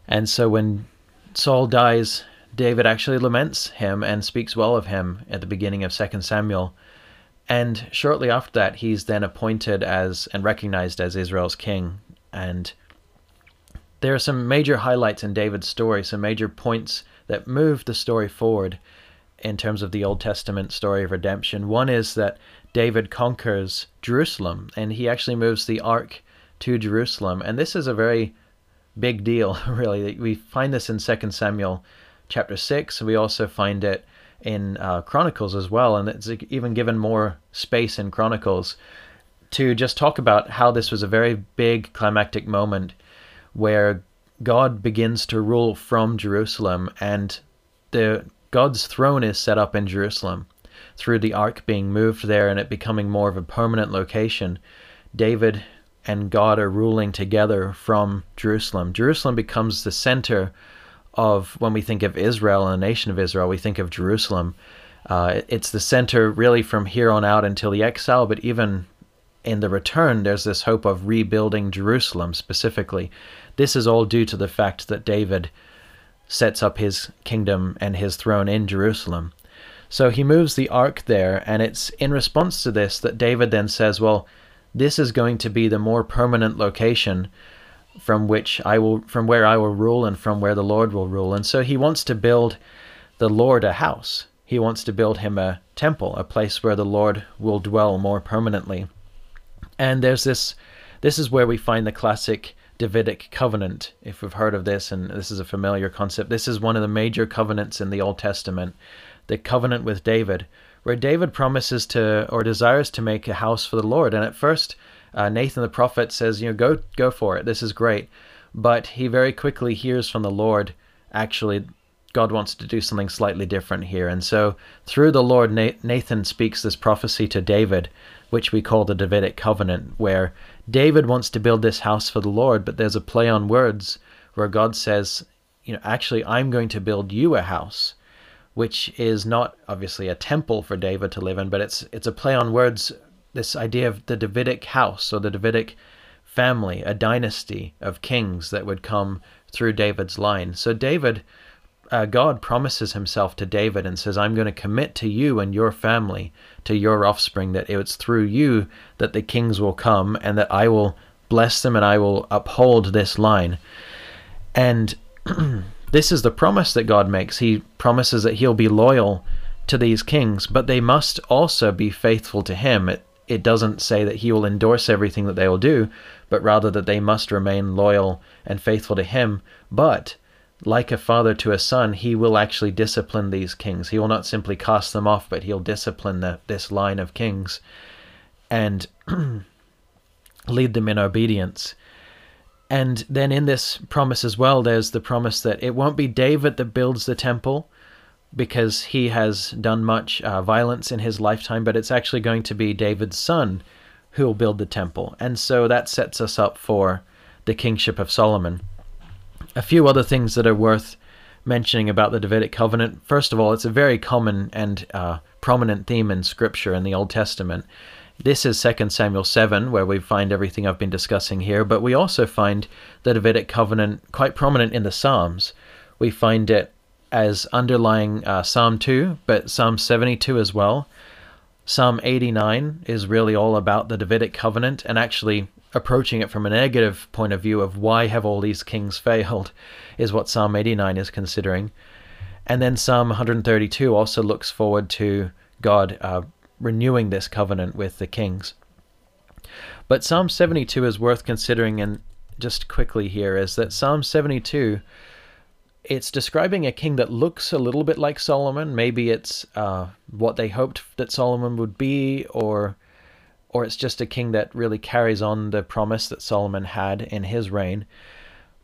and 0.06 0.26
so 0.26 0.48
when 0.48 0.86
Saul 1.34 1.66
dies 1.66 2.24
David 2.54 2.86
actually 2.86 3.18
laments 3.18 3.68
him 3.68 4.02
and 4.02 4.24
speaks 4.24 4.56
well 4.56 4.76
of 4.76 4.86
him 4.86 5.22
at 5.28 5.40
the 5.40 5.46
beginning 5.46 5.84
of 5.84 5.92
2 5.92 6.22
Samuel. 6.22 6.74
And 7.48 7.86
shortly 7.92 8.30
after 8.30 8.52
that, 8.52 8.76
he's 8.76 9.04
then 9.04 9.22
appointed 9.22 9.82
as 9.82 10.28
and 10.32 10.44
recognized 10.44 11.00
as 11.00 11.16
Israel's 11.16 11.54
king. 11.54 12.00
And 12.32 12.72
there 14.00 14.14
are 14.14 14.18
some 14.18 14.46
major 14.46 14.78
highlights 14.78 15.24
in 15.24 15.34
David's 15.34 15.68
story, 15.68 16.04
some 16.04 16.20
major 16.20 16.48
points 16.48 17.04
that 17.26 17.46
move 17.46 17.84
the 17.84 17.94
story 17.94 18.28
forward 18.28 18.78
in 19.38 19.56
terms 19.56 19.82
of 19.82 19.92
the 19.92 20.04
Old 20.04 20.20
Testament 20.20 20.72
story 20.72 21.04
of 21.04 21.10
redemption. 21.10 21.68
One 21.68 21.88
is 21.88 22.14
that 22.14 22.38
David 22.72 23.10
conquers 23.10 23.86
Jerusalem 24.02 24.70
and 24.76 24.92
he 24.92 25.08
actually 25.08 25.36
moves 25.36 25.66
the 25.66 25.80
ark 25.80 26.22
to 26.60 26.78
Jerusalem. 26.78 27.42
And 27.42 27.58
this 27.58 27.76
is 27.76 27.86
a 27.86 27.94
very 27.94 28.34
big 28.98 29.24
deal, 29.24 29.58
really. 29.68 30.18
We 30.18 30.34
find 30.34 30.72
this 30.72 30.90
in 30.90 30.98
2 30.98 31.30
Samuel 31.30 31.84
chapter 32.28 32.56
6. 32.56 33.02
We 33.02 33.14
also 33.14 33.46
find 33.46 33.82
it 33.84 34.04
in 34.40 34.76
uh, 34.76 35.02
Chronicles 35.02 35.54
as 35.54 35.70
well, 35.70 35.96
and 35.96 36.08
it's 36.08 36.28
even 36.50 36.74
given 36.74 36.98
more 36.98 37.38
space 37.52 37.98
in 37.98 38.10
Chronicles 38.10 38.76
to 39.50 39.74
just 39.74 39.96
talk 39.96 40.18
about 40.18 40.50
how 40.50 40.70
this 40.70 40.90
was 40.90 41.02
a 41.02 41.08
very 41.08 41.34
big 41.56 41.92
climactic 41.92 42.46
moment 42.46 42.92
where 43.54 44.02
God 44.42 44.82
begins 44.82 45.26
to 45.26 45.40
rule 45.40 45.74
from 45.74 46.18
Jerusalem, 46.18 46.90
and 47.00 47.38
the 47.90 48.26
God's 48.50 48.86
throne 48.86 49.24
is 49.24 49.38
set 49.38 49.58
up 49.58 49.74
in 49.74 49.86
Jerusalem 49.86 50.46
through 50.96 51.18
the 51.18 51.34
ark 51.34 51.64
being 51.66 51.92
moved 51.92 52.26
there 52.26 52.48
and 52.48 52.58
it 52.58 52.68
becoming 52.68 53.10
more 53.10 53.28
of 53.28 53.36
a 53.36 53.42
permanent 53.42 53.90
location. 53.90 54.58
David 55.14 55.62
and 56.06 56.30
God 56.30 56.58
are 56.58 56.70
ruling 56.70 57.12
together 57.12 57.72
from 57.72 58.24
Jerusalem. 58.36 58.92
Jerusalem 58.92 59.34
becomes 59.34 59.84
the 59.84 59.92
center 59.92 60.52
of 61.18 61.60
when 61.60 61.72
we 61.72 61.82
think 61.82 62.04
of 62.04 62.16
Israel 62.16 62.68
and 62.68 62.80
the 62.80 62.86
nation 62.86 63.10
of 63.10 63.18
Israel, 63.18 63.48
we 63.48 63.58
think 63.58 63.80
of 63.80 63.90
Jerusalem. 63.90 64.54
Uh, 65.06 65.42
it's 65.48 65.72
the 65.72 65.80
center 65.80 66.30
really 66.30 66.62
from 66.62 66.86
here 66.86 67.10
on 67.10 67.24
out 67.24 67.44
until 67.44 67.72
the 67.72 67.82
exile, 67.82 68.24
but 68.24 68.38
even 68.40 68.86
in 69.42 69.58
the 69.58 69.68
return, 69.68 70.22
there's 70.22 70.44
this 70.44 70.62
hope 70.62 70.84
of 70.84 71.08
rebuilding 71.08 71.72
Jerusalem 71.72 72.34
specifically. 72.34 73.10
This 73.56 73.74
is 73.74 73.84
all 73.84 74.04
due 74.04 74.24
to 74.26 74.36
the 74.36 74.46
fact 74.46 74.86
that 74.86 75.04
David 75.04 75.50
sets 76.28 76.62
up 76.62 76.78
his 76.78 77.10
kingdom 77.24 77.76
and 77.80 77.96
his 77.96 78.14
throne 78.14 78.48
in 78.48 78.68
Jerusalem. 78.68 79.32
So 79.88 80.10
he 80.10 80.22
moves 80.22 80.54
the 80.54 80.68
ark 80.68 81.02
there, 81.06 81.42
and 81.46 81.62
it's 81.62 81.88
in 81.98 82.12
response 82.12 82.62
to 82.62 82.70
this 82.70 83.00
that 83.00 83.18
David 83.18 83.50
then 83.50 83.66
says, 83.66 84.00
Well, 84.00 84.28
this 84.72 85.00
is 85.00 85.10
going 85.10 85.38
to 85.38 85.50
be 85.50 85.66
the 85.66 85.80
more 85.80 86.04
permanent 86.04 86.58
location 86.58 87.28
from 88.00 88.28
which 88.28 88.60
I 88.64 88.78
will 88.78 89.02
from 89.06 89.26
where 89.26 89.44
I 89.44 89.56
will 89.56 89.74
rule 89.74 90.04
and 90.04 90.18
from 90.18 90.40
where 90.40 90.54
the 90.54 90.64
Lord 90.64 90.92
will 90.92 91.08
rule. 91.08 91.34
And 91.34 91.44
so 91.44 91.62
he 91.62 91.76
wants 91.76 92.04
to 92.04 92.14
build 92.14 92.56
the 93.18 93.28
Lord 93.28 93.64
a 93.64 93.74
house. 93.74 94.26
He 94.44 94.58
wants 94.58 94.82
to 94.84 94.92
build 94.92 95.18
him 95.18 95.36
a 95.38 95.60
temple, 95.76 96.16
a 96.16 96.24
place 96.24 96.62
where 96.62 96.76
the 96.76 96.84
Lord 96.84 97.24
will 97.38 97.58
dwell 97.58 97.98
more 97.98 98.20
permanently. 98.20 98.88
And 99.78 100.02
there's 100.02 100.24
this 100.24 100.54
this 101.00 101.18
is 101.18 101.30
where 101.30 101.46
we 101.46 101.56
find 101.56 101.86
the 101.86 101.92
classic 101.92 102.56
Davidic 102.78 103.28
covenant, 103.32 103.92
if 104.02 104.22
we've 104.22 104.32
heard 104.34 104.54
of 104.54 104.64
this, 104.64 104.92
and 104.92 105.10
this 105.10 105.32
is 105.32 105.40
a 105.40 105.44
familiar 105.44 105.88
concept. 105.88 106.30
This 106.30 106.46
is 106.46 106.60
one 106.60 106.76
of 106.76 106.82
the 106.82 106.88
major 106.88 107.26
covenants 107.26 107.80
in 107.80 107.90
the 107.90 108.00
Old 108.00 108.18
Testament, 108.18 108.76
the 109.26 109.36
covenant 109.36 109.82
with 109.82 110.04
David, 110.04 110.46
where 110.84 110.94
David 110.94 111.32
promises 111.32 111.86
to 111.86 112.28
or 112.30 112.44
desires 112.44 112.90
to 112.92 113.02
make 113.02 113.26
a 113.26 113.34
house 113.34 113.66
for 113.66 113.74
the 113.76 113.86
Lord. 113.86 114.14
And 114.14 114.24
at 114.24 114.36
first, 114.36 114.76
uh, 115.14 115.28
Nathan 115.28 115.62
the 115.62 115.68
prophet 115.68 116.12
says, 116.12 116.40
you 116.40 116.48
know, 116.48 116.54
go 116.54 116.78
go 116.96 117.10
for 117.10 117.36
it. 117.36 117.44
This 117.44 117.62
is 117.62 117.72
great. 117.72 118.08
But 118.54 118.88
he 118.88 119.08
very 119.08 119.32
quickly 119.32 119.74
hears 119.74 120.08
from 120.08 120.22
the 120.22 120.30
Lord, 120.30 120.72
actually, 121.12 121.66
God 122.12 122.32
wants 122.32 122.54
to 122.56 122.66
do 122.66 122.80
something 122.80 123.08
slightly 123.08 123.46
different 123.46 123.84
here. 123.84 124.08
And 124.08 124.24
so, 124.24 124.56
through 124.86 125.12
the 125.12 125.22
Lord, 125.22 125.52
Nathan 125.52 126.24
speaks 126.24 126.62
this 126.62 126.76
prophecy 126.76 127.28
to 127.28 127.40
David, 127.40 127.90
which 128.30 128.50
we 128.50 128.62
call 128.62 128.84
the 128.84 128.94
Davidic 128.94 129.36
covenant, 129.36 129.94
where 129.98 130.32
David 130.68 131.06
wants 131.06 131.30
to 131.30 131.40
build 131.40 131.62
this 131.62 131.80
house 131.80 132.08
for 132.08 132.20
the 132.20 132.28
Lord, 132.28 132.64
but 132.64 132.76
there's 132.76 132.96
a 132.96 133.00
play 133.00 133.28
on 133.28 133.48
words 133.48 133.98
where 134.34 134.48
God 134.48 134.74
says, 134.74 135.24
you 135.64 135.74
know, 135.74 135.80
actually, 135.84 136.24
I'm 136.24 136.50
going 136.50 136.68
to 136.70 136.80
build 136.80 137.12
you 137.12 137.36
a 137.36 137.42
house, 137.42 137.94
which 138.54 138.92
is 138.98 139.26
not 139.26 139.56
obviously 139.68 140.08
a 140.08 140.14
temple 140.14 140.62
for 140.62 140.76
David 140.76 141.12
to 141.12 141.20
live 141.20 141.38
in, 141.38 141.48
but 141.50 141.60
it's 141.60 141.84
it's 141.92 142.06
a 142.06 142.12
play 142.12 142.34
on 142.34 142.52
words 142.52 142.92
this 143.34 143.54
idea 143.54 143.88
of 143.88 144.04
the 144.06 144.16
Davidic 144.16 144.64
house 144.64 145.12
or 145.12 145.20
the 145.20 145.30
Davidic 145.30 145.76
family, 146.24 146.82
a 146.82 146.94
dynasty 146.94 147.74
of 147.80 148.02
kings 148.02 148.50
that 148.50 148.66
would 148.66 148.82
come 148.82 149.20
through 149.50 149.72
David's 149.72 150.18
line. 150.18 150.54
So 150.54 150.72
David, 150.72 151.22
uh, 151.90 152.06
God 152.06 152.42
promises 152.42 152.92
himself 152.92 153.34
to 153.36 153.46
David 153.46 153.86
and 153.86 153.98
says, 153.98 154.18
I'm 154.18 154.34
going 154.34 154.46
to 154.46 154.52
commit 154.52 154.94
to 154.96 155.08
you 155.08 155.40
and 155.40 155.54
your 155.54 155.72
family, 155.72 156.32
to 156.64 156.76
your 156.76 157.04
offspring, 157.06 157.52
that 157.52 157.70
it's 157.70 157.96
through 157.96 158.24
you 158.24 158.68
that 158.98 159.12
the 159.12 159.22
kings 159.22 159.60
will 159.60 159.72
come 159.72 160.16
and 160.20 160.36
that 160.38 160.52
I 160.52 160.68
will 160.68 160.96
bless 161.28 161.62
them 161.62 161.76
and 161.76 161.84
I 161.84 161.98
will 161.98 162.26
uphold 162.30 162.92
this 162.92 163.18
line. 163.18 163.58
And 164.54 164.94
this 165.92 166.12
is 166.12 166.22
the 166.22 166.30
promise 166.30 166.74
that 166.74 166.84
God 166.84 167.08
makes. 167.08 167.38
He 167.38 167.62
promises 167.78 168.22
that 168.22 168.34
he'll 168.34 168.54
be 168.54 168.68
loyal 168.68 169.24
to 169.66 169.78
these 169.78 170.02
kings, 170.02 170.46
but 170.46 170.66
they 170.66 170.80
must 170.80 171.20
also 171.28 171.72
be 171.72 171.90
faithful 171.90 172.42
to 172.42 172.54
him. 172.54 172.88
It, 172.88 173.04
it 173.28 173.42
doesn't 173.42 173.82
say 173.82 174.04
that 174.04 174.16
he 174.16 174.32
will 174.32 174.44
endorse 174.44 174.88
everything 174.88 175.26
that 175.26 175.36
they 175.36 175.48
will 175.48 175.58
do, 175.58 175.88
but 176.28 176.42
rather 176.42 176.70
that 176.70 176.86
they 176.86 177.00
must 177.00 177.30
remain 177.30 177.76
loyal 177.76 178.20
and 178.44 178.60
faithful 178.60 178.96
to 178.96 179.04
him. 179.04 179.42
But, 179.70 180.16
like 180.64 180.90
a 180.90 180.98
father 180.98 181.34
to 181.34 181.52
a 181.52 181.58
son, 181.58 181.92
he 181.92 182.14
will 182.14 182.36
actually 182.36 182.70
discipline 182.70 183.30
these 183.30 183.54
kings. 183.54 183.90
He 183.90 183.98
will 183.98 184.08
not 184.08 184.26
simply 184.26 184.56
cast 184.56 184.92
them 184.92 185.06
off, 185.06 185.28
but 185.28 185.44
he'll 185.44 185.60
discipline 185.60 186.20
the, 186.20 186.40
this 186.46 186.72
line 186.72 186.98
of 186.98 187.14
kings 187.14 187.60
and 188.50 188.86
lead 190.48 190.74
them 190.74 190.88
in 190.88 190.98
obedience. 190.98 191.74
And 192.70 193.04
then 193.08 193.32
in 193.32 193.46
this 193.46 193.78
promise 193.88 194.24
as 194.24 194.36
well, 194.36 194.62
there's 194.62 194.90
the 194.90 195.00
promise 195.00 195.40
that 195.42 195.62
it 195.62 195.74
won't 195.74 195.96
be 195.96 196.06
David 196.06 196.56
that 196.56 196.66
builds 196.66 197.06
the 197.06 197.14
temple, 197.14 197.68
because 198.34 198.84
he 198.84 199.08
has 199.08 199.52
done 199.52 199.84
much 199.84 200.20
uh, 200.22 200.42
violence 200.42 200.92
in 200.92 200.98
his 201.00 201.20
lifetime, 201.20 201.64
but 201.64 201.76
it's 201.76 201.90
actually 201.90 202.20
going 202.20 202.42
to 202.44 202.54
be 202.54 202.74
David's 202.74 203.18
son 203.18 203.62
who 204.12 204.26
will 204.26 204.34
build 204.34 204.58
the 204.58 204.66
temple. 204.66 205.16
And 205.18 205.38
so 205.38 205.68
that 205.68 205.88
sets 205.88 206.20
us 206.20 206.38
up 206.38 206.58
for 206.58 207.02
the 207.44 207.54
kingship 207.54 207.98
of 207.98 208.10
Solomon. 208.10 208.60
A 209.56 209.62
few 209.62 209.88
other 209.88 210.02
things 210.02 210.34
that 210.34 210.46
are 210.46 210.54
worth 210.54 210.96
mentioning 211.44 211.88
about 211.88 212.12
the 212.12 212.20
Davidic 212.20 212.52
covenant. 212.52 213.00
First 213.06 213.32
of 213.32 213.40
all, 213.40 213.52
it's 213.52 213.64
a 213.64 213.70
very 213.70 213.98
common 213.98 214.50
and 214.52 214.86
uh, 214.92 215.18
prominent 215.40 215.86
theme 215.86 216.10
in 216.10 216.22
Scripture 216.22 216.74
in 216.74 216.82
the 216.82 216.94
Old 216.94 217.10
Testament. 217.10 217.64
This 218.22 218.44
is 218.44 218.60
2 218.60 218.90
Samuel 218.90 219.24
7, 219.24 219.70
where 219.70 219.86
we 219.86 220.00
find 220.00 220.32
everything 220.32 220.66
I've 220.66 220.78
been 220.78 220.90
discussing 220.90 221.40
here, 221.40 221.64
but 221.64 221.80
we 221.80 221.94
also 221.94 222.26
find 222.26 222.66
the 223.04 223.14
Davidic 223.14 223.48
covenant 223.48 224.02
quite 224.12 224.34
prominent 224.34 224.72
in 224.72 224.82
the 224.82 224.92
Psalms. 224.92 225.52
We 225.98 226.10
find 226.10 226.50
it 226.50 226.72
as 227.10 227.46
underlying 227.46 228.24
uh, 228.24 228.42
Psalm 228.42 228.78
2, 228.78 229.18
but 229.26 229.50
Psalm 229.50 229.78
72 229.78 230.38
as 230.38 230.52
well. 230.52 230.88
Psalm 231.64 232.00
89 232.02 232.84
is 232.86 233.06
really 233.06 233.34
all 233.34 233.56
about 233.56 233.88
the 233.88 233.96
Davidic 233.96 234.32
covenant 234.32 234.84
and 234.84 234.98
actually 234.98 235.48
approaching 235.74 236.20
it 236.20 236.30
from 236.30 236.46
a 236.46 236.50
negative 236.50 237.08
point 237.12 237.32
of 237.32 237.42
view 237.42 237.60
of 237.60 237.76
why 237.76 238.06
have 238.06 238.24
all 238.24 238.40
these 238.40 238.62
kings 238.62 238.98
failed, 238.98 239.52
is 239.96 240.12
what 240.12 240.28
Psalm 240.28 240.56
89 240.56 240.96
is 240.96 241.10
considering. 241.10 241.70
And 242.46 242.62
then 242.62 242.76
Psalm 242.76 243.08
132 243.08 243.94
also 243.94 244.22
looks 244.22 244.50
forward 244.50 244.88
to 244.90 245.30
God 245.60 245.98
uh, 246.00 246.22
renewing 246.60 247.10
this 247.10 247.28
covenant 247.28 247.76
with 247.76 247.98
the 247.98 248.06
kings. 248.06 248.54
But 249.86 250.04
Psalm 250.04 250.28
72 250.28 250.84
is 250.84 250.98
worth 250.98 251.24
considering, 251.24 251.80
and 251.80 252.00
just 252.38 252.68
quickly 252.68 253.08
here 253.08 253.36
is 253.36 253.56
that 253.56 253.72
Psalm 253.72 254.02
72 254.02 254.80
it's 255.88 256.10
describing 256.10 256.66
a 256.66 256.72
king 256.72 256.96
that 256.96 257.10
looks 257.10 257.52
a 257.52 257.58
little 257.58 257.82
bit 257.82 257.98
like 257.98 258.20
Solomon. 258.20 258.74
Maybe 258.74 259.10
it's 259.10 259.46
uh, 259.56 259.88
what 260.10 260.36
they 260.36 260.48
hoped 260.48 260.82
that 260.98 261.10
Solomon 261.10 261.56
would 261.56 261.78
be, 261.78 262.26
or 262.30 262.76
or 263.48 263.64
it's 263.64 263.76
just 263.76 264.00
a 264.02 264.06
king 264.06 264.32
that 264.32 264.54
really 264.54 264.78
carries 264.78 265.22
on 265.22 265.50
the 265.50 265.62
promise 265.62 266.08
that 266.08 266.20
Solomon 266.20 266.64
had 266.64 267.00
in 267.00 267.24
his 267.24 267.50
reign. 267.50 267.86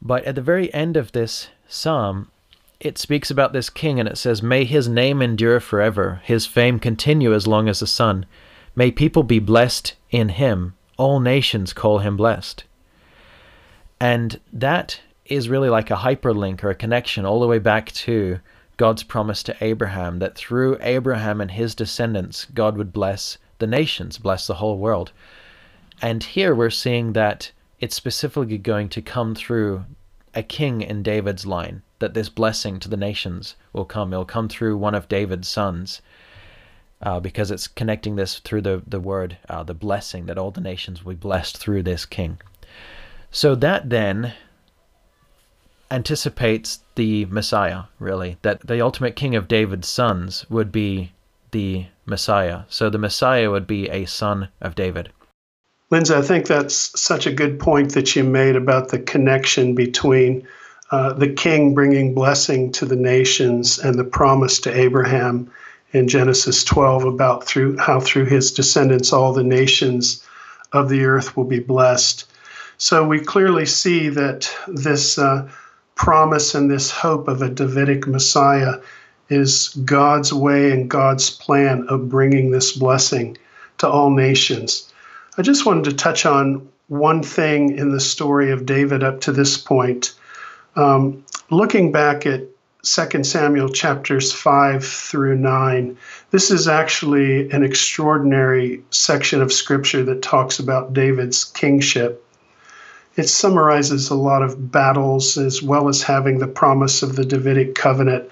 But 0.02 0.24
at 0.24 0.34
the 0.34 0.42
very 0.42 0.72
end 0.74 0.98
of 0.98 1.12
this 1.12 1.48
psalm, 1.66 2.30
it 2.80 2.98
speaks 2.98 3.30
about 3.30 3.54
this 3.54 3.70
king 3.70 3.98
and 3.98 4.06
it 4.06 4.18
says, 4.18 4.42
May 4.42 4.64
his 4.64 4.86
name 4.86 5.22
endure 5.22 5.58
forever, 5.58 6.20
his 6.24 6.44
fame 6.44 6.78
continue 6.78 7.32
as 7.32 7.46
long 7.46 7.66
as 7.66 7.80
the 7.80 7.86
sun. 7.86 8.26
May 8.76 8.90
people 8.90 9.22
be 9.22 9.38
blessed 9.38 9.94
in 10.10 10.28
him, 10.28 10.74
all 10.98 11.18
nations 11.18 11.72
call 11.72 12.00
him 12.00 12.18
blessed. 12.18 12.64
And 13.98 14.38
that 14.52 15.00
is 15.26 15.48
really 15.48 15.68
like 15.68 15.90
a 15.90 15.96
hyperlink 15.96 16.62
or 16.62 16.70
a 16.70 16.74
connection 16.74 17.24
all 17.24 17.40
the 17.40 17.46
way 17.46 17.58
back 17.58 17.90
to 17.92 18.38
God's 18.76 19.02
promise 19.02 19.42
to 19.44 19.56
Abraham 19.60 20.18
that 20.18 20.34
through 20.34 20.76
Abraham 20.80 21.40
and 21.40 21.50
his 21.50 21.74
descendants, 21.74 22.46
God 22.52 22.76
would 22.76 22.92
bless 22.92 23.38
the 23.58 23.66
nations, 23.66 24.18
bless 24.18 24.46
the 24.46 24.54
whole 24.54 24.78
world. 24.78 25.12
And 26.02 26.22
here 26.22 26.54
we're 26.54 26.70
seeing 26.70 27.12
that 27.12 27.52
it's 27.80 27.94
specifically 27.94 28.58
going 28.58 28.88
to 28.90 29.02
come 29.02 29.34
through 29.34 29.84
a 30.34 30.42
king 30.42 30.82
in 30.82 31.02
David's 31.02 31.46
line, 31.46 31.82
that 32.00 32.14
this 32.14 32.28
blessing 32.28 32.80
to 32.80 32.88
the 32.88 32.96
nations 32.96 33.54
will 33.72 33.84
come. 33.84 34.12
It'll 34.12 34.24
come 34.24 34.48
through 34.48 34.76
one 34.76 34.94
of 34.94 35.08
David's 35.08 35.48
sons. 35.48 36.02
Uh, 37.02 37.20
because 37.20 37.50
it's 37.50 37.68
connecting 37.68 38.16
this 38.16 38.38
through 38.38 38.62
the, 38.62 38.82
the 38.86 39.00
word, 39.00 39.36
uh, 39.50 39.62
the 39.62 39.74
blessing, 39.74 40.24
that 40.24 40.38
all 40.38 40.50
the 40.50 40.60
nations 40.60 41.04
will 41.04 41.12
be 41.12 41.18
blessed 41.18 41.58
through 41.58 41.82
this 41.82 42.06
king. 42.06 42.38
So 43.30 43.54
that 43.56 43.90
then 43.90 44.32
anticipates 45.90 46.80
the 46.94 47.26
Messiah, 47.26 47.84
really, 47.98 48.36
that 48.42 48.66
the 48.66 48.80
ultimate 48.80 49.16
king 49.16 49.34
of 49.34 49.48
David's 49.48 49.88
sons 49.88 50.44
would 50.48 50.72
be 50.72 51.12
the 51.50 51.86
Messiah. 52.06 52.62
So 52.68 52.90
the 52.90 52.98
Messiah 52.98 53.50
would 53.50 53.66
be 53.66 53.88
a 53.88 54.04
son 54.04 54.48
of 54.60 54.74
David. 54.74 55.10
Lindsay, 55.90 56.14
I 56.14 56.22
think 56.22 56.46
that's 56.46 56.98
such 57.00 57.26
a 57.26 57.32
good 57.32 57.58
point 57.58 57.92
that 57.94 58.16
you 58.16 58.24
made 58.24 58.56
about 58.56 58.88
the 58.88 58.98
connection 58.98 59.74
between 59.74 60.46
uh, 60.90 61.12
the 61.12 61.28
king 61.28 61.74
bringing 61.74 62.14
blessing 62.14 62.72
to 62.72 62.86
the 62.86 62.96
nations 62.96 63.78
and 63.78 63.98
the 63.98 64.04
promise 64.04 64.60
to 64.60 64.76
Abraham 64.76 65.50
in 65.92 66.08
Genesis 66.08 66.64
12 66.64 67.04
about 67.04 67.44
through 67.44 67.76
how 67.78 68.00
through 68.00 68.24
his 68.24 68.52
descendants 68.52 69.12
all 69.12 69.32
the 69.32 69.44
nations 69.44 70.24
of 70.72 70.88
the 70.88 71.04
earth 71.04 71.36
will 71.36 71.44
be 71.44 71.60
blessed. 71.60 72.26
So 72.76 73.06
we 73.06 73.20
clearly 73.20 73.66
see 73.66 74.08
that 74.08 74.52
this 74.66 75.18
uh, 75.18 75.48
promise 75.94 76.54
and 76.54 76.70
this 76.70 76.90
hope 76.90 77.28
of 77.28 77.42
a 77.42 77.48
Davidic 77.48 78.06
Messiah 78.06 78.80
is 79.28 79.68
God's 79.84 80.32
way 80.32 80.70
and 80.70 80.90
God's 80.90 81.30
plan 81.30 81.86
of 81.88 82.08
bringing 82.08 82.50
this 82.50 82.72
blessing 82.72 83.38
to 83.78 83.88
all 83.88 84.10
nations. 84.10 84.92
I 85.38 85.42
just 85.42 85.66
wanted 85.66 85.84
to 85.84 85.96
touch 85.96 86.26
on 86.26 86.68
one 86.88 87.22
thing 87.22 87.76
in 87.76 87.92
the 87.92 88.00
story 88.00 88.50
of 88.50 88.66
David 88.66 89.02
up 89.02 89.20
to 89.22 89.32
this 89.32 89.56
point. 89.56 90.14
Um, 90.76 91.24
looking 91.50 91.90
back 91.92 92.26
at 92.26 92.42
2 92.82 93.24
Samuel 93.24 93.70
chapters 93.70 94.32
5 94.32 94.84
through 94.84 95.36
9, 95.36 95.96
this 96.30 96.50
is 96.50 96.68
actually 96.68 97.50
an 97.50 97.62
extraordinary 97.62 98.82
section 98.90 99.40
of 99.40 99.52
scripture 99.52 100.04
that 100.04 100.22
talks 100.22 100.58
about 100.58 100.92
David's 100.92 101.44
kingship 101.44 102.24
it 103.16 103.28
summarizes 103.28 104.10
a 104.10 104.14
lot 104.14 104.42
of 104.42 104.72
battles 104.72 105.36
as 105.38 105.62
well 105.62 105.88
as 105.88 106.02
having 106.02 106.38
the 106.38 106.46
promise 106.46 107.02
of 107.02 107.16
the 107.16 107.24
Davidic 107.24 107.74
covenant. 107.74 108.28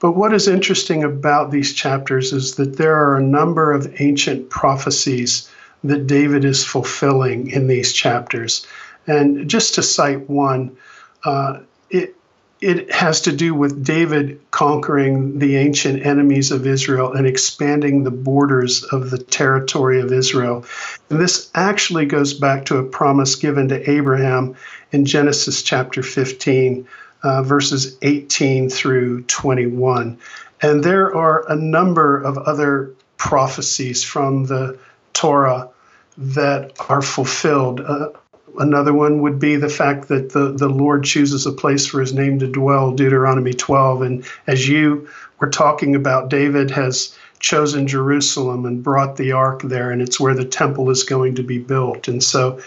But 0.00 0.12
what 0.12 0.32
is 0.32 0.46
interesting 0.46 1.02
about 1.02 1.50
these 1.50 1.72
chapters 1.72 2.32
is 2.32 2.54
that 2.56 2.76
there 2.76 2.94
are 2.94 3.16
a 3.16 3.22
number 3.22 3.72
of 3.72 4.00
ancient 4.00 4.50
prophecies 4.50 5.50
that 5.82 6.06
David 6.06 6.44
is 6.44 6.64
fulfilling 6.64 7.50
in 7.50 7.66
these 7.66 7.92
chapters. 7.92 8.66
And 9.06 9.48
just 9.48 9.74
to 9.74 9.82
cite 9.82 10.28
one, 10.28 10.76
uh, 11.24 11.60
it, 11.90 12.14
it 12.60 12.92
has 12.92 13.20
to 13.22 13.32
do 13.32 13.54
with 13.54 13.84
David 13.84 14.40
conquering 14.50 15.38
the 15.38 15.56
ancient 15.56 16.04
enemies 16.04 16.50
of 16.50 16.66
Israel 16.66 17.12
and 17.12 17.26
expanding 17.26 18.02
the 18.02 18.10
borders 18.10 18.82
of 18.84 19.10
the 19.10 19.18
territory 19.18 20.00
of 20.00 20.12
Israel. 20.12 20.64
And 21.08 21.20
this 21.20 21.50
actually 21.54 22.06
goes 22.06 22.34
back 22.34 22.64
to 22.66 22.78
a 22.78 22.84
promise 22.84 23.36
given 23.36 23.68
to 23.68 23.90
Abraham 23.90 24.56
in 24.90 25.04
Genesis 25.04 25.62
chapter 25.62 26.02
15, 26.02 26.86
uh, 27.22 27.42
verses 27.42 27.96
18 28.02 28.70
through 28.70 29.22
21. 29.22 30.18
And 30.60 30.82
there 30.82 31.14
are 31.14 31.50
a 31.50 31.54
number 31.54 32.20
of 32.20 32.38
other 32.38 32.92
prophecies 33.16 34.02
from 34.02 34.46
the 34.46 34.78
Torah 35.12 35.68
that 36.16 36.72
are 36.88 37.02
fulfilled. 37.02 37.80
Uh, 37.80 38.08
Another 38.58 38.92
one 38.92 39.20
would 39.22 39.38
be 39.38 39.56
the 39.56 39.68
fact 39.68 40.08
that 40.08 40.32
the, 40.32 40.52
the 40.52 40.68
Lord 40.68 41.04
chooses 41.04 41.46
a 41.46 41.52
place 41.52 41.86
for 41.86 42.00
his 42.00 42.12
name 42.12 42.38
to 42.40 42.46
dwell, 42.46 42.92
Deuteronomy 42.92 43.52
12. 43.52 44.02
And 44.02 44.24
as 44.46 44.68
you 44.68 45.08
were 45.38 45.50
talking 45.50 45.94
about, 45.94 46.28
David 46.28 46.70
has 46.72 47.16
chosen 47.38 47.86
Jerusalem 47.86 48.66
and 48.66 48.82
brought 48.82 49.16
the 49.16 49.32
ark 49.32 49.62
there, 49.62 49.90
and 49.90 50.02
it's 50.02 50.18
where 50.18 50.34
the 50.34 50.44
temple 50.44 50.90
is 50.90 51.04
going 51.04 51.36
to 51.36 51.42
be 51.42 51.58
built. 51.58 52.08
And 52.08 52.22
so 52.22 52.60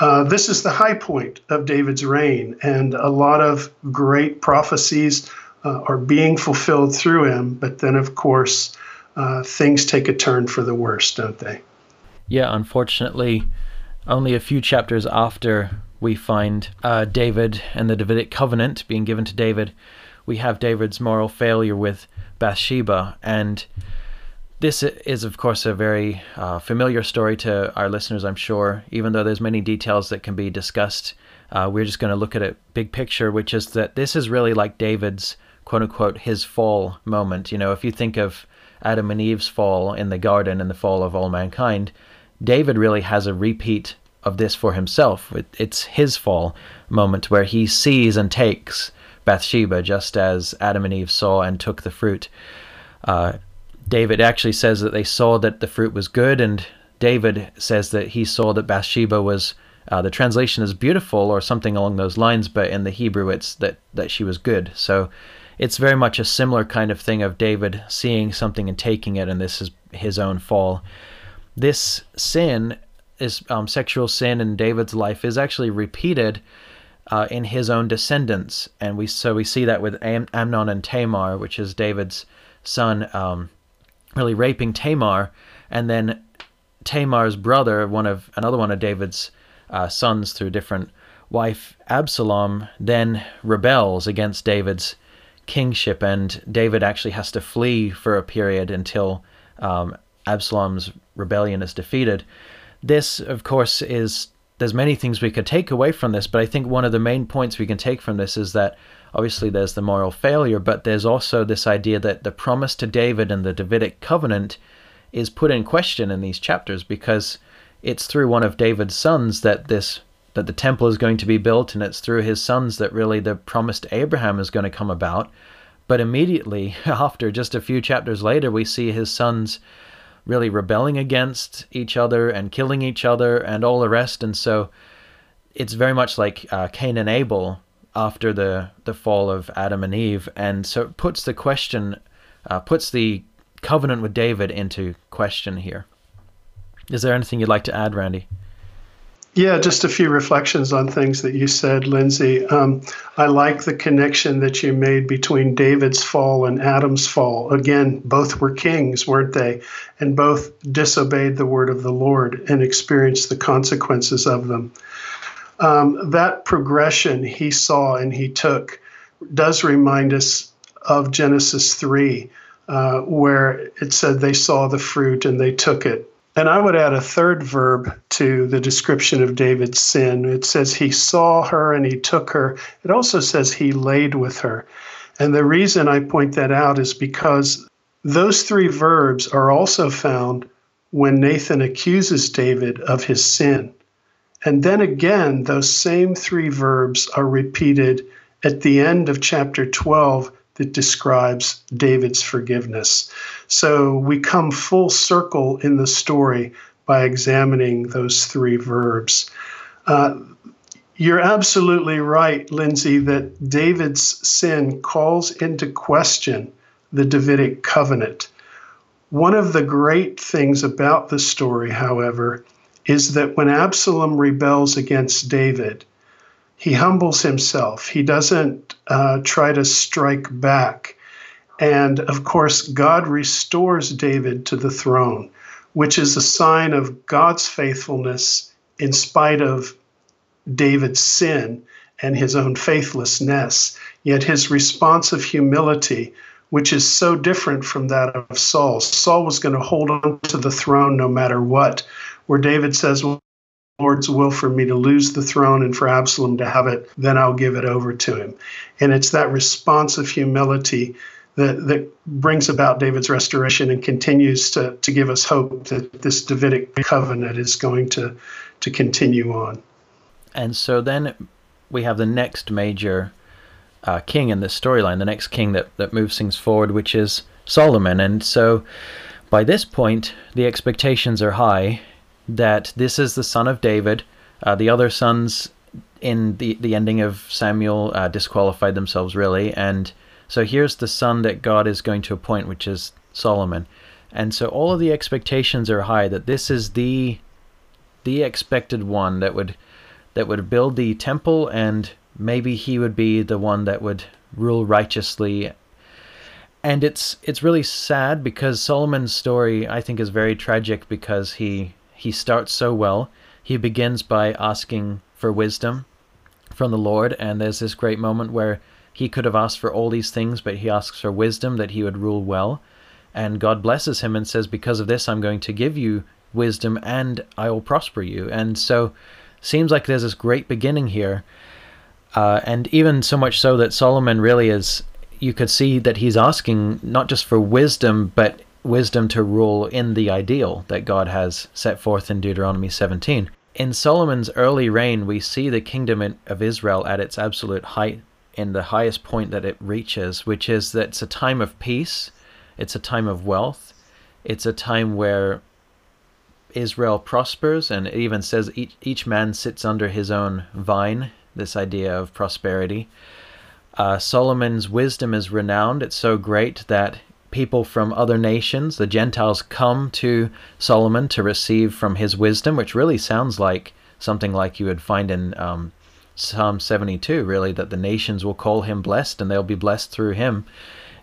uh, 0.00 0.24
this 0.24 0.48
is 0.48 0.62
the 0.62 0.70
high 0.70 0.94
point 0.94 1.40
of 1.48 1.66
David's 1.66 2.04
reign, 2.04 2.56
and 2.62 2.94
a 2.94 3.08
lot 3.08 3.40
of 3.40 3.72
great 3.90 4.40
prophecies 4.40 5.30
uh, 5.64 5.82
are 5.82 5.98
being 5.98 6.36
fulfilled 6.36 6.94
through 6.94 7.24
him. 7.24 7.54
But 7.54 7.78
then, 7.78 7.96
of 7.96 8.14
course, 8.14 8.76
uh, 9.16 9.42
things 9.42 9.86
take 9.86 10.08
a 10.08 10.14
turn 10.14 10.46
for 10.46 10.62
the 10.62 10.74
worse, 10.74 11.14
don't 11.14 11.38
they? 11.38 11.60
Yeah, 12.28 12.54
unfortunately 12.54 13.42
only 14.06 14.34
a 14.34 14.40
few 14.40 14.60
chapters 14.60 15.06
after 15.06 15.82
we 16.00 16.14
find 16.14 16.68
uh, 16.82 17.04
David 17.04 17.62
and 17.72 17.88
the 17.88 17.96
Davidic 17.96 18.30
covenant 18.30 18.86
being 18.88 19.04
given 19.04 19.24
to 19.24 19.34
David, 19.34 19.72
we 20.26 20.36
have 20.38 20.58
David's 20.58 21.00
moral 21.00 21.28
failure 21.28 21.76
with 21.76 22.06
Bathsheba. 22.38 23.16
And 23.22 23.64
this 24.60 24.82
is, 24.82 25.24
of 25.24 25.36
course, 25.36 25.66
a 25.66 25.74
very 25.74 26.22
uh, 26.36 26.58
familiar 26.58 27.02
story 27.02 27.36
to 27.38 27.74
our 27.74 27.88
listeners, 27.88 28.24
I'm 28.24 28.34
sure, 28.34 28.84
even 28.90 29.12
though 29.12 29.24
there's 29.24 29.40
many 29.40 29.60
details 29.60 30.08
that 30.10 30.22
can 30.22 30.34
be 30.34 30.50
discussed. 30.50 31.14
Uh, 31.50 31.70
we're 31.72 31.84
just 31.84 31.98
going 31.98 32.10
to 32.10 32.16
look 32.16 32.34
at 32.34 32.42
a 32.42 32.56
big 32.74 32.92
picture, 32.92 33.30
which 33.30 33.54
is 33.54 33.68
that 33.68 33.94
this 33.96 34.16
is 34.16 34.28
really 34.28 34.54
like 34.54 34.78
David's 34.78 35.36
quote 35.64 35.82
unquote 35.82 36.18
his 36.18 36.44
fall 36.44 36.98
moment. 37.04 37.52
You 37.52 37.58
know, 37.58 37.72
if 37.72 37.84
you 37.84 37.90
think 37.90 38.16
of 38.16 38.46
Adam 38.82 39.10
and 39.10 39.20
Eve's 39.20 39.48
fall 39.48 39.94
in 39.94 40.10
the 40.10 40.18
garden 40.18 40.60
and 40.60 40.68
the 40.68 40.74
fall 40.74 41.02
of 41.02 41.14
all 41.14 41.30
mankind, 41.30 41.92
David 42.44 42.78
really 42.78 43.00
has 43.02 43.26
a 43.26 43.34
repeat 43.34 43.96
of 44.22 44.36
this 44.38 44.54
for 44.54 44.72
himself. 44.72 45.32
It's 45.58 45.84
his 45.84 46.16
fall 46.16 46.54
moment 46.88 47.30
where 47.30 47.44
he 47.44 47.66
sees 47.66 48.16
and 48.16 48.30
takes 48.30 48.90
Bathsheba 49.24 49.82
just 49.82 50.16
as 50.16 50.54
Adam 50.60 50.84
and 50.84 50.94
Eve 50.94 51.10
saw 51.10 51.42
and 51.42 51.58
took 51.58 51.82
the 51.82 51.90
fruit. 51.90 52.28
Uh, 53.04 53.34
David 53.88 54.20
actually 54.20 54.52
says 54.52 54.80
that 54.80 54.92
they 54.92 55.04
saw 55.04 55.38
that 55.38 55.60
the 55.60 55.66
fruit 55.66 55.92
was 55.92 56.08
good, 56.08 56.40
and 56.40 56.66
David 56.98 57.50
says 57.56 57.90
that 57.90 58.08
he 58.08 58.24
saw 58.24 58.52
that 58.52 58.66
Bathsheba 58.66 59.22
was. 59.22 59.54
Uh, 59.86 60.00
the 60.00 60.10
translation 60.10 60.64
is 60.64 60.72
beautiful 60.72 61.18
or 61.18 61.42
something 61.42 61.76
along 61.76 61.96
those 61.96 62.16
lines, 62.16 62.48
but 62.48 62.70
in 62.70 62.84
the 62.84 62.90
Hebrew 62.90 63.28
it's 63.28 63.54
that, 63.56 63.76
that 63.92 64.10
she 64.10 64.24
was 64.24 64.38
good. 64.38 64.70
So 64.74 65.10
it's 65.58 65.76
very 65.76 65.94
much 65.94 66.18
a 66.18 66.24
similar 66.24 66.64
kind 66.64 66.90
of 66.90 66.98
thing 66.98 67.22
of 67.22 67.36
David 67.36 67.82
seeing 67.86 68.32
something 68.32 68.66
and 68.70 68.78
taking 68.78 69.16
it, 69.16 69.28
and 69.28 69.38
this 69.38 69.60
is 69.60 69.72
his 69.92 70.18
own 70.18 70.38
fall 70.38 70.82
this 71.56 72.02
sin 72.16 72.76
is 73.18 73.42
um, 73.48 73.68
sexual 73.68 74.08
sin 74.08 74.40
in 74.40 74.56
David's 74.56 74.94
life 74.94 75.24
is 75.24 75.38
actually 75.38 75.70
repeated 75.70 76.40
uh, 77.10 77.28
in 77.30 77.44
his 77.44 77.70
own 77.70 77.86
descendants, 77.86 78.68
and 78.80 78.96
we 78.96 79.06
so 79.06 79.34
we 79.34 79.44
see 79.44 79.64
that 79.66 79.82
with 79.82 80.02
Am- 80.02 80.26
Amnon 80.32 80.68
and 80.68 80.82
Tamar, 80.82 81.36
which 81.36 81.58
is 81.58 81.74
David's 81.74 82.26
son, 82.62 83.08
um, 83.12 83.50
really 84.16 84.34
raping 84.34 84.72
Tamar, 84.72 85.30
and 85.70 85.88
then 85.88 86.22
Tamar's 86.82 87.36
brother, 87.36 87.86
one 87.86 88.06
of 88.06 88.30
another 88.36 88.56
one 88.56 88.70
of 88.70 88.78
David's 88.78 89.30
uh, 89.70 89.88
sons 89.88 90.32
through 90.32 90.50
different 90.50 90.90
wife 91.30 91.76
Absalom, 91.88 92.68
then 92.80 93.24
rebels 93.42 94.06
against 94.06 94.44
David's 94.44 94.96
kingship, 95.46 96.02
and 96.02 96.42
David 96.50 96.82
actually 96.82 97.10
has 97.12 97.30
to 97.32 97.40
flee 97.40 97.90
for 97.90 98.16
a 98.16 98.22
period 98.22 98.70
until 98.70 99.22
um, 99.58 99.96
Absalom's 100.26 100.92
rebellion 101.16 101.62
is 101.62 101.74
defeated. 101.74 102.24
This, 102.82 103.20
of 103.20 103.44
course, 103.44 103.82
is 103.82 104.28
there's 104.58 104.74
many 104.74 104.94
things 104.94 105.20
we 105.20 105.30
could 105.30 105.46
take 105.46 105.70
away 105.70 105.92
from 105.92 106.12
this, 106.12 106.26
but 106.26 106.40
I 106.40 106.46
think 106.46 106.66
one 106.66 106.84
of 106.84 106.92
the 106.92 106.98
main 106.98 107.26
points 107.26 107.58
we 107.58 107.66
can 107.66 107.78
take 107.78 108.00
from 108.00 108.16
this 108.16 108.36
is 108.36 108.52
that 108.52 108.78
obviously 109.14 109.50
there's 109.50 109.74
the 109.74 109.82
moral 109.82 110.10
failure, 110.10 110.58
but 110.58 110.84
there's 110.84 111.04
also 111.04 111.44
this 111.44 111.66
idea 111.66 111.98
that 112.00 112.22
the 112.22 112.30
promise 112.32 112.74
to 112.76 112.86
David 112.86 113.30
and 113.32 113.44
the 113.44 113.52
Davidic 113.52 114.00
covenant 114.00 114.58
is 115.12 115.30
put 115.30 115.50
in 115.50 115.64
question 115.64 116.10
in 116.10 116.20
these 116.20 116.38
chapters 116.38 116.82
because 116.84 117.38
it's 117.82 118.06
through 118.06 118.28
one 118.28 118.42
of 118.42 118.56
David's 118.56 118.96
sons 118.96 119.42
that 119.42 119.68
this 119.68 120.00
that 120.34 120.46
the 120.46 120.52
temple 120.52 120.88
is 120.88 120.98
going 120.98 121.16
to 121.16 121.26
be 121.26 121.38
built 121.38 121.74
and 121.74 121.82
it's 121.82 122.00
through 122.00 122.22
his 122.22 122.42
sons 122.42 122.78
that 122.78 122.92
really 122.92 123.20
the 123.20 123.36
promise 123.36 123.78
to 123.78 123.94
Abraham 123.94 124.40
is 124.40 124.50
going 124.50 124.64
to 124.64 124.70
come 124.70 124.90
about. 124.90 125.30
But 125.86 126.00
immediately 126.00 126.74
after 126.86 127.30
just 127.30 127.54
a 127.54 127.60
few 127.60 127.80
chapters 127.80 128.20
later 128.22 128.50
we 128.50 128.64
see 128.64 128.90
his 128.90 129.12
sons 129.12 129.60
really 130.26 130.48
rebelling 130.48 130.96
against 130.96 131.66
each 131.70 131.96
other 131.96 132.30
and 132.30 132.52
killing 132.52 132.82
each 132.82 133.04
other 133.04 133.36
and 133.36 133.64
all 133.64 133.80
the 133.80 133.88
rest. 133.88 134.22
And 134.22 134.36
so 134.36 134.70
it's 135.54 135.74
very 135.74 135.92
much 135.92 136.18
like 136.18 136.46
uh, 136.50 136.68
Cain 136.68 136.96
and 136.96 137.08
Abel 137.08 137.60
after 137.94 138.32
the, 138.32 138.70
the 138.84 138.94
fall 138.94 139.30
of 139.30 139.50
Adam 139.54 139.84
and 139.84 139.94
Eve. 139.94 140.28
And 140.34 140.66
so 140.66 140.82
it 140.82 140.96
puts 140.96 141.24
the 141.24 141.34
question, 141.34 142.00
uh, 142.50 142.60
puts 142.60 142.90
the 142.90 143.22
covenant 143.60 144.02
with 144.02 144.14
David 144.14 144.50
into 144.50 144.94
question 145.10 145.58
here. 145.58 145.86
Is 146.90 147.02
there 147.02 147.14
anything 147.14 147.40
you'd 147.40 147.48
like 147.48 147.64
to 147.64 147.74
add, 147.74 147.94
Randy? 147.94 148.26
Yeah, 149.36 149.58
just 149.58 149.82
a 149.82 149.88
few 149.88 150.10
reflections 150.10 150.72
on 150.72 150.86
things 150.86 151.22
that 151.22 151.34
you 151.34 151.48
said, 151.48 151.88
Lindsay. 151.88 152.46
Um, 152.46 152.82
I 153.16 153.26
like 153.26 153.64
the 153.64 153.74
connection 153.74 154.38
that 154.40 154.62
you 154.62 154.72
made 154.72 155.08
between 155.08 155.56
David's 155.56 156.04
fall 156.04 156.44
and 156.44 156.62
Adam's 156.62 157.08
fall. 157.08 157.52
Again, 157.52 158.00
both 158.04 158.40
were 158.40 158.52
kings, 158.52 159.08
weren't 159.08 159.34
they? 159.34 159.60
And 159.98 160.14
both 160.14 160.52
disobeyed 160.70 161.36
the 161.36 161.46
word 161.46 161.68
of 161.68 161.82
the 161.82 161.92
Lord 161.92 162.44
and 162.48 162.62
experienced 162.62 163.28
the 163.28 163.36
consequences 163.36 164.24
of 164.24 164.46
them. 164.46 164.72
Um, 165.58 166.10
that 166.10 166.44
progression 166.44 167.24
he 167.24 167.50
saw 167.50 167.96
and 167.96 168.14
he 168.14 168.28
took 168.28 168.80
does 169.32 169.64
remind 169.64 170.12
us 170.12 170.52
of 170.82 171.10
Genesis 171.10 171.74
3, 171.74 172.30
uh, 172.68 173.00
where 173.00 173.70
it 173.80 173.92
said 173.92 174.20
they 174.20 174.32
saw 174.32 174.68
the 174.68 174.78
fruit 174.78 175.24
and 175.24 175.40
they 175.40 175.52
took 175.52 175.86
it 175.86 176.08
and 176.36 176.48
I 176.48 176.60
would 176.60 176.74
add 176.74 176.92
a 176.92 177.00
third 177.00 177.42
verb 177.42 177.92
to 178.10 178.46
the 178.46 178.60
description 178.60 179.22
of 179.22 179.36
David's 179.36 179.80
sin. 179.80 180.24
It 180.24 180.44
says 180.44 180.74
he 180.74 180.90
saw 180.90 181.42
her 181.42 181.72
and 181.72 181.86
he 181.86 181.98
took 181.98 182.30
her. 182.30 182.56
It 182.82 182.90
also 182.90 183.20
says 183.20 183.52
he 183.52 183.72
laid 183.72 184.14
with 184.14 184.40
her. 184.40 184.66
And 185.20 185.34
the 185.34 185.44
reason 185.44 185.86
I 185.86 186.00
point 186.00 186.34
that 186.34 186.50
out 186.50 186.78
is 186.78 186.92
because 186.92 187.68
those 188.02 188.42
three 188.42 188.68
verbs 188.68 189.28
are 189.28 189.50
also 189.50 189.90
found 189.90 190.48
when 190.90 191.20
Nathan 191.20 191.62
accuses 191.62 192.30
David 192.30 192.80
of 192.80 193.04
his 193.04 193.24
sin. 193.24 193.72
And 194.44 194.62
then 194.62 194.80
again, 194.80 195.44
those 195.44 195.72
same 195.72 196.14
three 196.14 196.48
verbs 196.48 197.08
are 197.16 197.26
repeated 197.26 198.04
at 198.42 198.60
the 198.60 198.80
end 198.80 199.08
of 199.08 199.20
chapter 199.20 199.64
12 199.64 200.30
that 200.54 200.72
describes 200.72 201.62
David's 201.74 202.22
forgiveness. 202.22 203.10
So 203.48 203.96
we 203.96 204.20
come 204.20 204.50
full 204.50 204.90
circle 204.90 205.58
in 205.58 205.76
the 205.76 205.86
story 205.86 206.52
by 206.86 207.04
examining 207.04 207.84
those 207.84 208.26
three 208.26 208.56
verbs. 208.56 209.30
Uh, 209.86 210.18
you're 210.96 211.20
absolutely 211.20 211.98
right, 211.98 212.48
Lindsay, 212.52 212.98
that 212.98 213.48
David's 213.48 214.26
sin 214.26 214.80
calls 214.80 215.32
into 215.32 215.70
question 215.70 216.52
the 216.92 217.04
Davidic 217.04 217.62
covenant. 217.64 218.28
One 219.10 219.34
of 219.34 219.52
the 219.52 219.62
great 219.62 220.20
things 220.20 220.62
about 220.62 221.08
the 221.08 221.18
story, 221.18 221.70
however, 221.70 222.44
is 222.86 223.14
that 223.14 223.36
when 223.36 223.48
Absalom 223.48 224.16
rebels 224.16 224.76
against 224.76 225.28
David, 225.28 225.84
he 226.64 226.72
humbles 226.72 227.20
himself. 227.20 227.88
He 227.88 228.02
doesn't 228.02 228.74
uh, 228.86 229.20
try 229.22 229.52
to 229.52 229.66
strike 229.66 230.28
back. 230.30 230.96
And 231.60 232.00
of 232.00 232.24
course, 232.24 232.68
God 232.68 233.06
restores 233.06 233.90
David 233.90 234.46
to 234.46 234.56
the 234.56 234.70
throne, 234.70 235.28
which 235.74 235.98
is 235.98 236.16
a 236.16 236.22
sign 236.22 236.72
of 236.72 237.04
God's 237.04 237.46
faithfulness 237.46 238.50
in 238.78 238.94
spite 238.94 239.42
of 239.42 239.76
David's 240.54 241.00
sin 241.00 241.62
and 242.00 242.16
his 242.16 242.34
own 242.34 242.56
faithlessness. 242.56 243.78
Yet 244.02 244.22
his 244.22 244.50
response 244.50 245.12
of 245.12 245.22
humility 245.22 246.14
which 246.48 246.72
is 246.72 246.90
so 246.90 247.14
different 247.14 247.64
from 247.64 247.88
that 247.88 248.16
of 248.16 248.38
Saul. 248.38 248.80
Saul 248.80 249.26
was 249.26 249.38
going 249.38 249.54
to 249.54 249.60
hold 249.60 249.90
on 249.90 250.20
to 250.28 250.38
the 250.38 250.52
throne 250.52 250.96
no 250.96 251.08
matter 251.08 251.42
what, 251.42 251.86
where 252.26 252.38
David 252.38 252.76
says, 252.76 253.04
Lord's 253.80 254.08
will 254.08 254.30
for 254.30 254.48
me 254.48 254.64
to 254.66 254.74
lose 254.76 255.14
the 255.14 255.22
throne 255.22 255.64
and 255.64 255.76
for 255.76 255.88
Absalom 255.88 256.36
to 256.38 256.48
have 256.48 256.68
it, 256.68 256.88
then 256.96 257.18
I'll 257.18 257.34
give 257.34 257.56
it 257.56 257.64
over 257.64 257.92
to 257.92 258.14
him. 258.14 258.34
And 258.78 258.92
it's 258.92 259.10
that 259.10 259.32
response 259.32 259.98
of 259.98 260.08
humility 260.08 260.94
that, 261.34 261.66
that 261.66 261.90
brings 262.06 262.48
about 262.48 262.78
David's 262.78 263.10
restoration 263.10 263.70
and 263.70 263.82
continues 263.82 264.52
to, 264.52 264.76
to 264.76 264.92
give 264.92 265.10
us 265.10 265.24
hope 265.24 265.64
that 265.64 266.02
this 266.02 266.24
Davidic 266.24 266.72
covenant 266.84 267.36
is 267.36 267.56
going 267.56 267.88
to, 267.90 268.16
to 268.60 268.70
continue 268.70 269.32
on. 269.32 269.60
And 270.36 270.56
so 270.56 270.80
then 270.80 271.28
we 271.68 271.82
have 271.82 271.98
the 271.98 272.06
next 272.06 272.52
major 272.52 273.12
uh, 273.82 273.98
king 274.00 274.28
in 274.28 274.38
this 274.38 274.58
storyline, 274.58 275.00
the 275.00 275.04
next 275.04 275.28
king 275.28 275.50
that, 275.50 275.76
that 275.78 275.92
moves 275.92 276.16
things 276.16 276.36
forward, 276.36 276.70
which 276.70 276.94
is 276.94 277.22
Solomon. 277.44 277.98
And 277.98 278.22
so 278.22 278.62
by 279.30 279.42
this 279.42 279.64
point, 279.64 280.14
the 280.34 280.46
expectations 280.46 281.20
are 281.20 281.32
high 281.32 281.80
that 282.28 282.72
this 282.76 282.98
is 282.98 283.14
the 283.14 283.24
son 283.24 283.48
of 283.48 283.60
David. 283.60 284.02
Uh, 284.42 284.54
the 284.54 284.68
other 284.68 284.90
sons 284.90 285.50
in 286.00 286.36
the, 286.36 286.56
the 286.60 286.74
ending 286.74 287.00
of 287.00 287.26
Samuel 287.28 287.92
uh, 287.94 288.08
disqualified 288.08 288.74
themselves, 288.74 289.16
really. 289.16 289.52
And 289.54 289.90
so 290.28 290.44
here's 290.44 290.76
the 290.76 290.88
son 290.88 291.22
that 291.22 291.42
God 291.42 291.66
is 291.66 291.80
going 291.80 292.02
to 292.02 292.14
appoint, 292.14 292.48
which 292.48 292.66
is 292.66 292.92
Solomon. 293.12 293.66
And 294.12 294.34
so 294.34 294.46
all 294.48 294.72
of 294.72 294.80
the 294.80 294.92
expectations 294.92 295.70
are 295.70 295.82
high 295.82 296.08
that 296.08 296.26
this 296.26 296.50
is 296.50 296.70
the 296.70 297.18
the 298.04 298.22
expected 298.22 298.82
one 298.82 299.20
that 299.20 299.34
would 299.34 299.56
that 300.12 300.28
would 300.28 300.50
build 300.50 300.76
the 300.76 300.94
temple 300.94 301.48
and 301.48 301.90
maybe 302.18 302.54
he 302.54 302.78
would 302.78 302.94
be 302.94 303.22
the 303.22 303.38
one 303.38 303.64
that 303.64 303.80
would 303.80 304.04
rule 304.36 304.66
righteously 304.66 305.50
and 306.62 306.84
it's 306.84 307.16
it's 307.22 307.42
really 307.42 307.62
sad 307.62 308.22
because 308.22 308.60
Solomon's 308.60 309.14
story 309.14 309.66
I 309.66 309.80
think 309.80 310.00
is 310.00 310.08
very 310.10 310.36
tragic 310.36 310.88
because 310.88 311.34
he 311.34 311.74
he 312.04 312.12
starts 312.12 312.52
so 312.52 312.74
well. 312.74 313.08
He 313.42 313.56
begins 313.56 314.02
by 314.02 314.32
asking 314.32 315.00
for 315.16 315.32
wisdom 315.32 315.86
from 316.54 316.70
the 316.70 316.76
Lord 316.76 317.16
and 317.18 317.40
there's 317.40 317.60
this 317.60 317.74
great 317.74 317.98
moment 317.98 318.30
where 318.30 318.60
he 318.92 319.08
could 319.08 319.24
have 319.24 319.34
asked 319.34 319.58
for 319.58 319.72
all 319.72 319.88
these 319.88 320.10
things 320.10 320.42
but 320.42 320.56
he 320.56 320.68
asks 320.68 321.00
for 321.00 321.10
wisdom 321.10 321.56
that 321.56 321.70
he 321.70 321.82
would 321.82 321.96
rule 321.96 322.22
well 322.22 322.60
and 323.14 323.40
God 323.40 323.62
blesses 323.62 324.02
him 324.02 324.14
and 324.14 324.28
says 324.28 324.46
because 324.46 324.80
of 324.80 324.86
this 324.86 325.08
I'm 325.08 325.22
going 325.22 325.40
to 325.40 325.52
give 325.54 325.78
you 325.78 326.04
wisdom 326.34 326.78
and 326.82 327.24
I 327.38 327.48
will 327.48 327.62
prosper 327.62 328.02
you. 328.02 328.28
And 328.28 328.58
so 328.58 328.92
seems 329.40 329.70
like 329.70 329.86
there's 329.86 330.02
this 330.02 330.12
great 330.12 330.46
beginning 330.46 330.88
here 330.88 331.24
uh, 332.14 332.42
and 332.44 332.66
even 332.66 333.02
so 333.02 333.16
much 333.16 333.40
so 333.40 333.56
that 333.56 333.72
Solomon 333.72 334.20
really 334.20 334.50
is, 334.50 334.82
you 335.20 335.32
could 335.32 335.48
see 335.48 335.78
that 335.78 335.96
he's 335.96 336.18
asking 336.18 336.80
not 336.82 337.08
just 337.08 337.24
for 337.24 337.40
wisdom, 337.40 338.12
but 338.14 338.42
wisdom 338.64 339.06
to 339.08 339.22
rule 339.22 339.66
in 339.66 339.94
the 339.94 340.10
ideal 340.10 340.64
that 340.68 340.84
God 340.84 341.06
has 341.06 341.48
set 341.52 341.78
forth 341.78 342.10
in 342.10 342.20
Deuteronomy 342.20 342.70
17. 342.70 343.30
In 343.54 343.72
Solomon's 343.72 344.30
early 344.30 344.68
reign, 344.68 345.06
we 345.06 345.20
see 345.20 345.48
the 345.48 345.60
kingdom 345.60 346.16
of 346.26 346.42
Israel 346.42 346.84
at 346.86 346.98
its 346.98 347.18
absolute 347.18 347.64
height, 347.64 348.00
in 348.36 348.52
the 348.52 348.64
highest 348.64 349.04
point 349.04 349.30
that 349.30 349.44
it 349.44 349.56
reaches, 349.60 350.26
which 350.26 350.48
is 350.48 350.72
that 350.72 350.88
it's 350.88 351.02
a 351.02 351.06
time 351.06 351.40
of 351.40 351.56
peace, 351.60 352.10
it's 352.58 352.74
a 352.74 352.80
time 352.80 353.06
of 353.06 353.26
wealth, 353.26 353.72
it's 354.24 354.46
a 354.46 354.52
time 354.52 354.96
where 354.96 355.40
Israel 356.52 356.98
prospers, 356.98 357.70
and 357.70 357.86
it 357.86 357.94
even 357.94 358.22
says 358.22 358.50
each, 358.54 358.74
each 358.82 359.06
man 359.06 359.34
sits 359.34 359.64
under 359.64 359.88
his 359.88 360.10
own 360.10 360.44
vine 360.54 361.10
this 361.36 361.54
idea 361.54 361.96
of 361.96 362.14
prosperity. 362.14 362.88
Uh, 363.76 363.98
Solomon's 363.98 364.68
wisdom 364.68 365.14
is 365.14 365.30
renowned. 365.30 365.82
It's 365.82 365.96
so 365.96 366.16
great 366.16 366.64
that 366.68 366.98
people 367.34 367.64
from 367.64 367.92
other 367.92 368.16
nations, 368.16 368.76
the 368.76 368.86
Gentiles, 368.86 369.42
come 369.42 369.90
to 369.90 370.30
Solomon 370.56 371.08
to 371.08 371.22
receive 371.22 371.74
from 371.74 371.96
his 371.96 372.16
wisdom, 372.16 372.56
which 372.56 372.76
really 372.76 372.96
sounds 372.96 373.40
like 373.40 373.72
something 373.98 374.32
like 374.32 374.60
you 374.60 374.66
would 374.66 374.80
find 374.80 375.10
in 375.10 375.36
um, 375.36 375.72
Psalm 376.14 376.60
72, 376.60 377.24
really, 377.24 377.50
that 377.50 377.70
the 377.70 377.76
nations 377.76 378.24
will 378.24 378.34
call 378.34 378.62
him 378.62 378.80
blessed 378.80 379.20
and 379.20 379.28
they'll 379.28 379.42
be 379.42 379.56
blessed 379.56 379.90
through 379.90 380.12
him. 380.12 380.46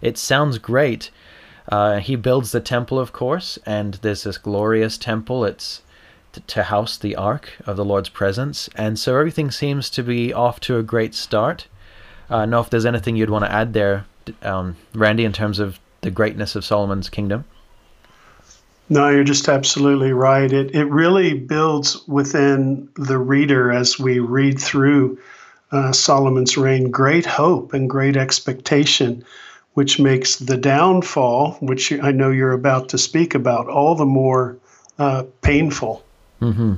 It 0.02 0.18
sounds 0.18 0.58
great. 0.58 1.12
Uh, 1.68 2.00
he 2.00 2.16
builds 2.16 2.54
the 2.54 2.62
temple, 2.62 2.98
of 2.98 3.12
course, 3.12 3.60
and 3.66 3.96
there's 3.96 4.24
this 4.24 4.38
glorious 4.38 4.98
temple. 4.98 5.44
It's 5.44 5.82
to 6.48 6.64
house 6.64 6.98
the 6.98 7.18
ark 7.18 7.50
of 7.66 7.76
the 7.76 7.84
Lord's 7.84 8.08
presence. 8.08 8.70
And 8.74 8.98
so 8.98 9.18
everything 9.18 9.52
seems 9.52 9.90
to 9.90 10.02
be 10.02 10.32
off 10.32 10.62
to 10.62 10.78
a 10.78 10.84
great 10.84 11.14
start. 11.14 11.68
Uh, 12.30 12.46
know 12.46 12.62
if 12.62 12.70
there's 12.70 12.86
anything 12.86 13.18
you'd 13.18 13.30
want 13.30 13.44
to 13.44 13.52
add 13.52 13.74
there, 13.74 14.06
um, 14.44 14.78
Randy, 14.94 15.26
in 15.26 15.34
terms 15.34 15.60
of 15.60 15.78
the 16.02 16.12
greatness 16.12 16.56
of 16.56 16.66
Solomon's 16.66 17.10
kingdom. 17.10 17.46
No, 18.90 19.08
you're 19.08 19.24
just 19.24 19.48
absolutely 19.48 20.12
right. 20.12 20.52
It 20.52 20.76
it 20.76 20.86
really 20.86 21.34
builds 21.34 22.06
within 22.08 22.90
the 22.96 23.18
reader 23.18 23.72
as 23.72 23.98
we 23.98 24.20
read 24.20 24.60
through 24.60 25.18
uh, 25.72 25.94
Solomon's 25.94 26.58
reign 26.58 26.92
great 26.92 27.26
hope 27.26 27.74
and 27.74 27.90
great 27.90 28.18
expectation, 28.18 29.24
which 29.76 30.00
makes 30.00 30.36
the 30.36 30.58
downfall, 30.58 31.54
which 31.62 31.94
I 31.94 32.12
know 32.12 32.30
you're 32.30 32.52
about 32.52 32.90
to 32.90 32.98
speak 32.98 33.34
about, 33.34 33.68
all 33.68 33.96
the 33.96 34.06
more 34.06 34.58
uh, 35.00 35.24
painful. 35.42 36.04
Mm-hmm. 36.42 36.76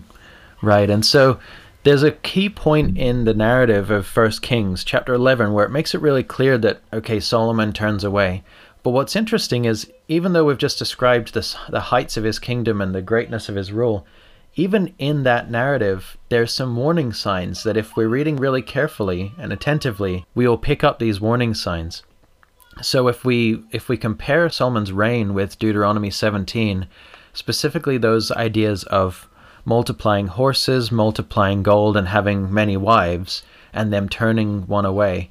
Right. 0.62 0.90
And 0.90 1.06
so 1.06 1.40
there's 1.84 2.04
a 2.04 2.12
key 2.12 2.50
point 2.50 2.98
in 2.98 3.26
the 3.26 3.34
narrative 3.34 3.90
of 3.90 4.06
First 4.06 4.42
Kings, 4.42 4.84
chapter 4.84 5.14
11, 5.14 5.52
where 5.54 5.66
it 5.66 5.72
makes 5.72 5.94
it 5.94 6.02
really 6.02 6.24
clear 6.24 6.58
that, 6.60 6.82
okay, 6.94 7.20
Solomon 7.20 7.74
turns 7.74 8.04
away. 8.04 8.44
But 8.84 8.92
what's 8.92 9.16
interesting 9.16 9.64
is, 9.64 9.90
even 10.10 10.34
though 10.34 10.44
we've 10.44 10.58
just 10.58 10.78
described 10.78 11.34
this, 11.34 11.56
the 11.70 11.80
heights 11.80 12.18
of 12.18 12.26
his 12.26 12.38
kingdom 12.38 12.82
and 12.82 12.94
the 12.94 13.02
greatness 13.02 13.48
of 13.48 13.56
his 13.56 13.72
rule, 13.72 14.06
even 14.56 14.94
in 15.00 15.24
that 15.24 15.50
narrative, 15.50 16.18
there's 16.30 16.54
some 16.54 16.76
warning 16.76 17.14
signs 17.14 17.64
that 17.64 17.78
if 17.78 17.96
we're 17.96 18.10
reading 18.10 18.36
really 18.36 18.62
carefully 18.62 19.34
and 19.38 19.52
attentively, 19.52 20.26
we 20.36 20.48
will 20.48 20.58
pick 20.58 20.84
up 20.84 21.00
these 21.00 21.22
warning 21.22 21.54
signs. 21.54 22.04
So 22.82 23.08
if 23.08 23.24
we 23.24 23.64
if 23.72 23.88
we 23.88 23.98
compare 23.98 24.50
Solomon's 24.50 24.92
reign 24.92 25.34
with 25.34 25.60
Deuteronomy 25.60 26.10
17, 26.10 26.88
specifically 27.32 27.98
those 27.98 28.32
ideas 28.32 28.84
of 28.86 29.30
multiplying 29.64 30.28
horses, 30.28 30.92
multiplying 30.92 31.64
gold, 31.64 31.96
and 31.96 32.08
having 32.08 32.54
many 32.54 32.76
wives, 32.76 33.44
and 33.72 33.94
them 33.94 34.10
turning 34.10 34.68
one 34.68 34.86
away. 34.86 35.30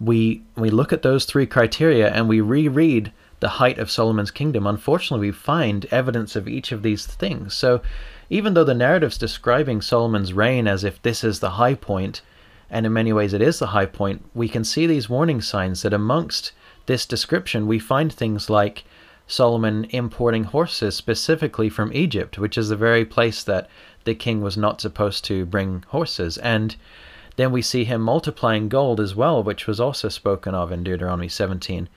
We 0.00 0.42
we 0.56 0.70
look 0.70 0.92
at 0.92 1.02
those 1.02 1.24
three 1.24 1.46
criteria 1.46 2.10
and 2.10 2.28
we 2.28 2.40
reread 2.40 3.12
the 3.40 3.60
height 3.60 3.78
of 3.78 3.90
Solomon's 3.90 4.30
kingdom. 4.30 4.66
Unfortunately, 4.66 5.28
we 5.28 5.32
find 5.32 5.86
evidence 5.90 6.34
of 6.34 6.48
each 6.48 6.72
of 6.72 6.82
these 6.82 7.06
things. 7.06 7.54
So, 7.54 7.82
even 8.30 8.54
though 8.54 8.64
the 8.64 8.74
narrative's 8.74 9.18
describing 9.18 9.82
Solomon's 9.82 10.32
reign 10.32 10.66
as 10.66 10.82
if 10.82 11.02
this 11.02 11.22
is 11.22 11.40
the 11.40 11.50
high 11.50 11.74
point, 11.74 12.22
and 12.70 12.86
in 12.86 12.92
many 12.92 13.12
ways 13.12 13.34
it 13.34 13.42
is 13.42 13.58
the 13.58 13.68
high 13.68 13.86
point, 13.86 14.24
we 14.34 14.48
can 14.48 14.64
see 14.64 14.86
these 14.86 15.10
warning 15.10 15.40
signs 15.40 15.82
that 15.82 15.92
amongst 15.92 16.52
this 16.86 17.06
description 17.06 17.66
we 17.66 17.78
find 17.78 18.12
things 18.12 18.48
like 18.48 18.84
Solomon 19.26 19.84
importing 19.90 20.44
horses 20.44 20.94
specifically 20.94 21.68
from 21.68 21.92
Egypt, 21.92 22.38
which 22.38 22.58
is 22.58 22.68
the 22.68 22.76
very 22.76 23.04
place 23.04 23.42
that 23.44 23.68
the 24.04 24.14
king 24.14 24.42
was 24.42 24.56
not 24.56 24.80
supposed 24.80 25.24
to 25.26 25.46
bring 25.46 25.84
horses. 25.88 26.38
And 26.38 26.76
then 27.36 27.52
we 27.52 27.62
see 27.62 27.84
him 27.84 28.00
multiplying 28.00 28.68
gold 28.68 29.00
as 29.00 29.14
well, 29.14 29.42
which 29.42 29.66
was 29.66 29.80
also 29.80 30.08
spoken 30.08 30.54
of 30.54 30.70
in 30.70 30.84
Deuteronomy 30.84 31.28
17. 31.28 31.88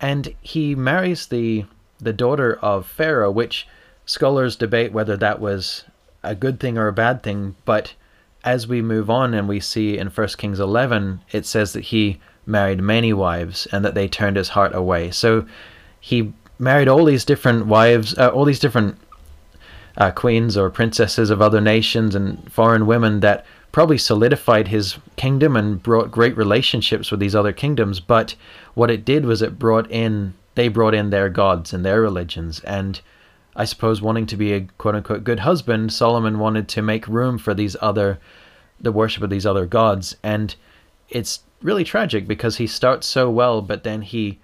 And 0.00 0.34
he 0.40 0.74
marries 0.74 1.26
the 1.26 1.64
the 2.00 2.12
daughter 2.12 2.58
of 2.60 2.86
Pharaoh, 2.86 3.30
which 3.30 3.66
scholars 4.04 4.56
debate 4.56 4.92
whether 4.92 5.16
that 5.16 5.40
was 5.40 5.84
a 6.22 6.34
good 6.34 6.60
thing 6.60 6.76
or 6.76 6.88
a 6.88 6.92
bad 6.92 7.22
thing, 7.22 7.54
but 7.64 7.94
as 8.42 8.66
we 8.66 8.82
move 8.82 9.08
on 9.08 9.32
and 9.32 9.48
we 9.48 9.60
see 9.60 9.96
in 9.96 10.08
1 10.08 10.28
Kings 10.36 10.60
11, 10.60 11.20
it 11.32 11.46
says 11.46 11.72
that 11.72 11.84
he 11.84 12.20
married 12.46 12.80
many 12.80 13.12
wives 13.12 13.66
and 13.72 13.84
that 13.84 13.94
they 13.94 14.06
turned 14.06 14.36
his 14.36 14.50
heart 14.50 14.74
away. 14.74 15.10
So 15.10 15.46
he 15.98 16.32
married 16.58 16.88
all 16.88 17.04
these 17.04 17.24
different 17.24 17.66
wives, 17.66 18.16
uh, 18.18 18.28
all 18.28 18.44
these 18.44 18.58
different 18.58 18.98
uh, 19.96 20.10
queens 20.10 20.56
or 20.56 20.68
princesses 20.68 21.30
of 21.30 21.40
other 21.40 21.60
nations 21.60 22.14
and 22.14 22.52
foreign 22.52 22.86
women 22.86 23.20
that 23.20 23.46
probably 23.74 23.98
solidified 23.98 24.68
his 24.68 24.98
kingdom 25.16 25.56
and 25.56 25.82
brought 25.82 26.08
great 26.08 26.36
relationships 26.36 27.10
with 27.10 27.18
these 27.18 27.34
other 27.34 27.52
kingdoms. 27.52 27.98
But 27.98 28.36
what 28.74 28.88
it 28.88 29.04
did 29.04 29.26
was 29.26 29.42
it 29.42 29.58
brought 29.58 29.90
in, 29.90 30.34
they 30.54 30.68
brought 30.68 30.94
in 30.94 31.10
their 31.10 31.28
gods 31.28 31.72
and 31.72 31.84
their 31.84 32.00
religions. 32.00 32.60
And 32.60 33.00
I 33.56 33.64
suppose 33.64 34.00
wanting 34.00 34.26
to 34.26 34.36
be 34.36 34.52
a 34.52 34.60
quote 34.78 34.94
unquote 34.94 35.24
good 35.24 35.40
husband, 35.40 35.92
Solomon 35.92 36.38
wanted 36.38 36.68
to 36.68 36.82
make 36.82 37.08
room 37.08 37.36
for 37.36 37.52
these 37.52 37.74
other, 37.80 38.20
the 38.80 38.92
worship 38.92 39.24
of 39.24 39.30
these 39.30 39.44
other 39.44 39.66
gods. 39.66 40.14
And 40.22 40.54
it's 41.08 41.40
really 41.60 41.82
tragic 41.82 42.28
because 42.28 42.58
he 42.58 42.68
starts 42.68 43.08
so 43.08 43.28
well, 43.28 43.60
but 43.60 43.82
then 43.82 44.02
he 44.02 44.38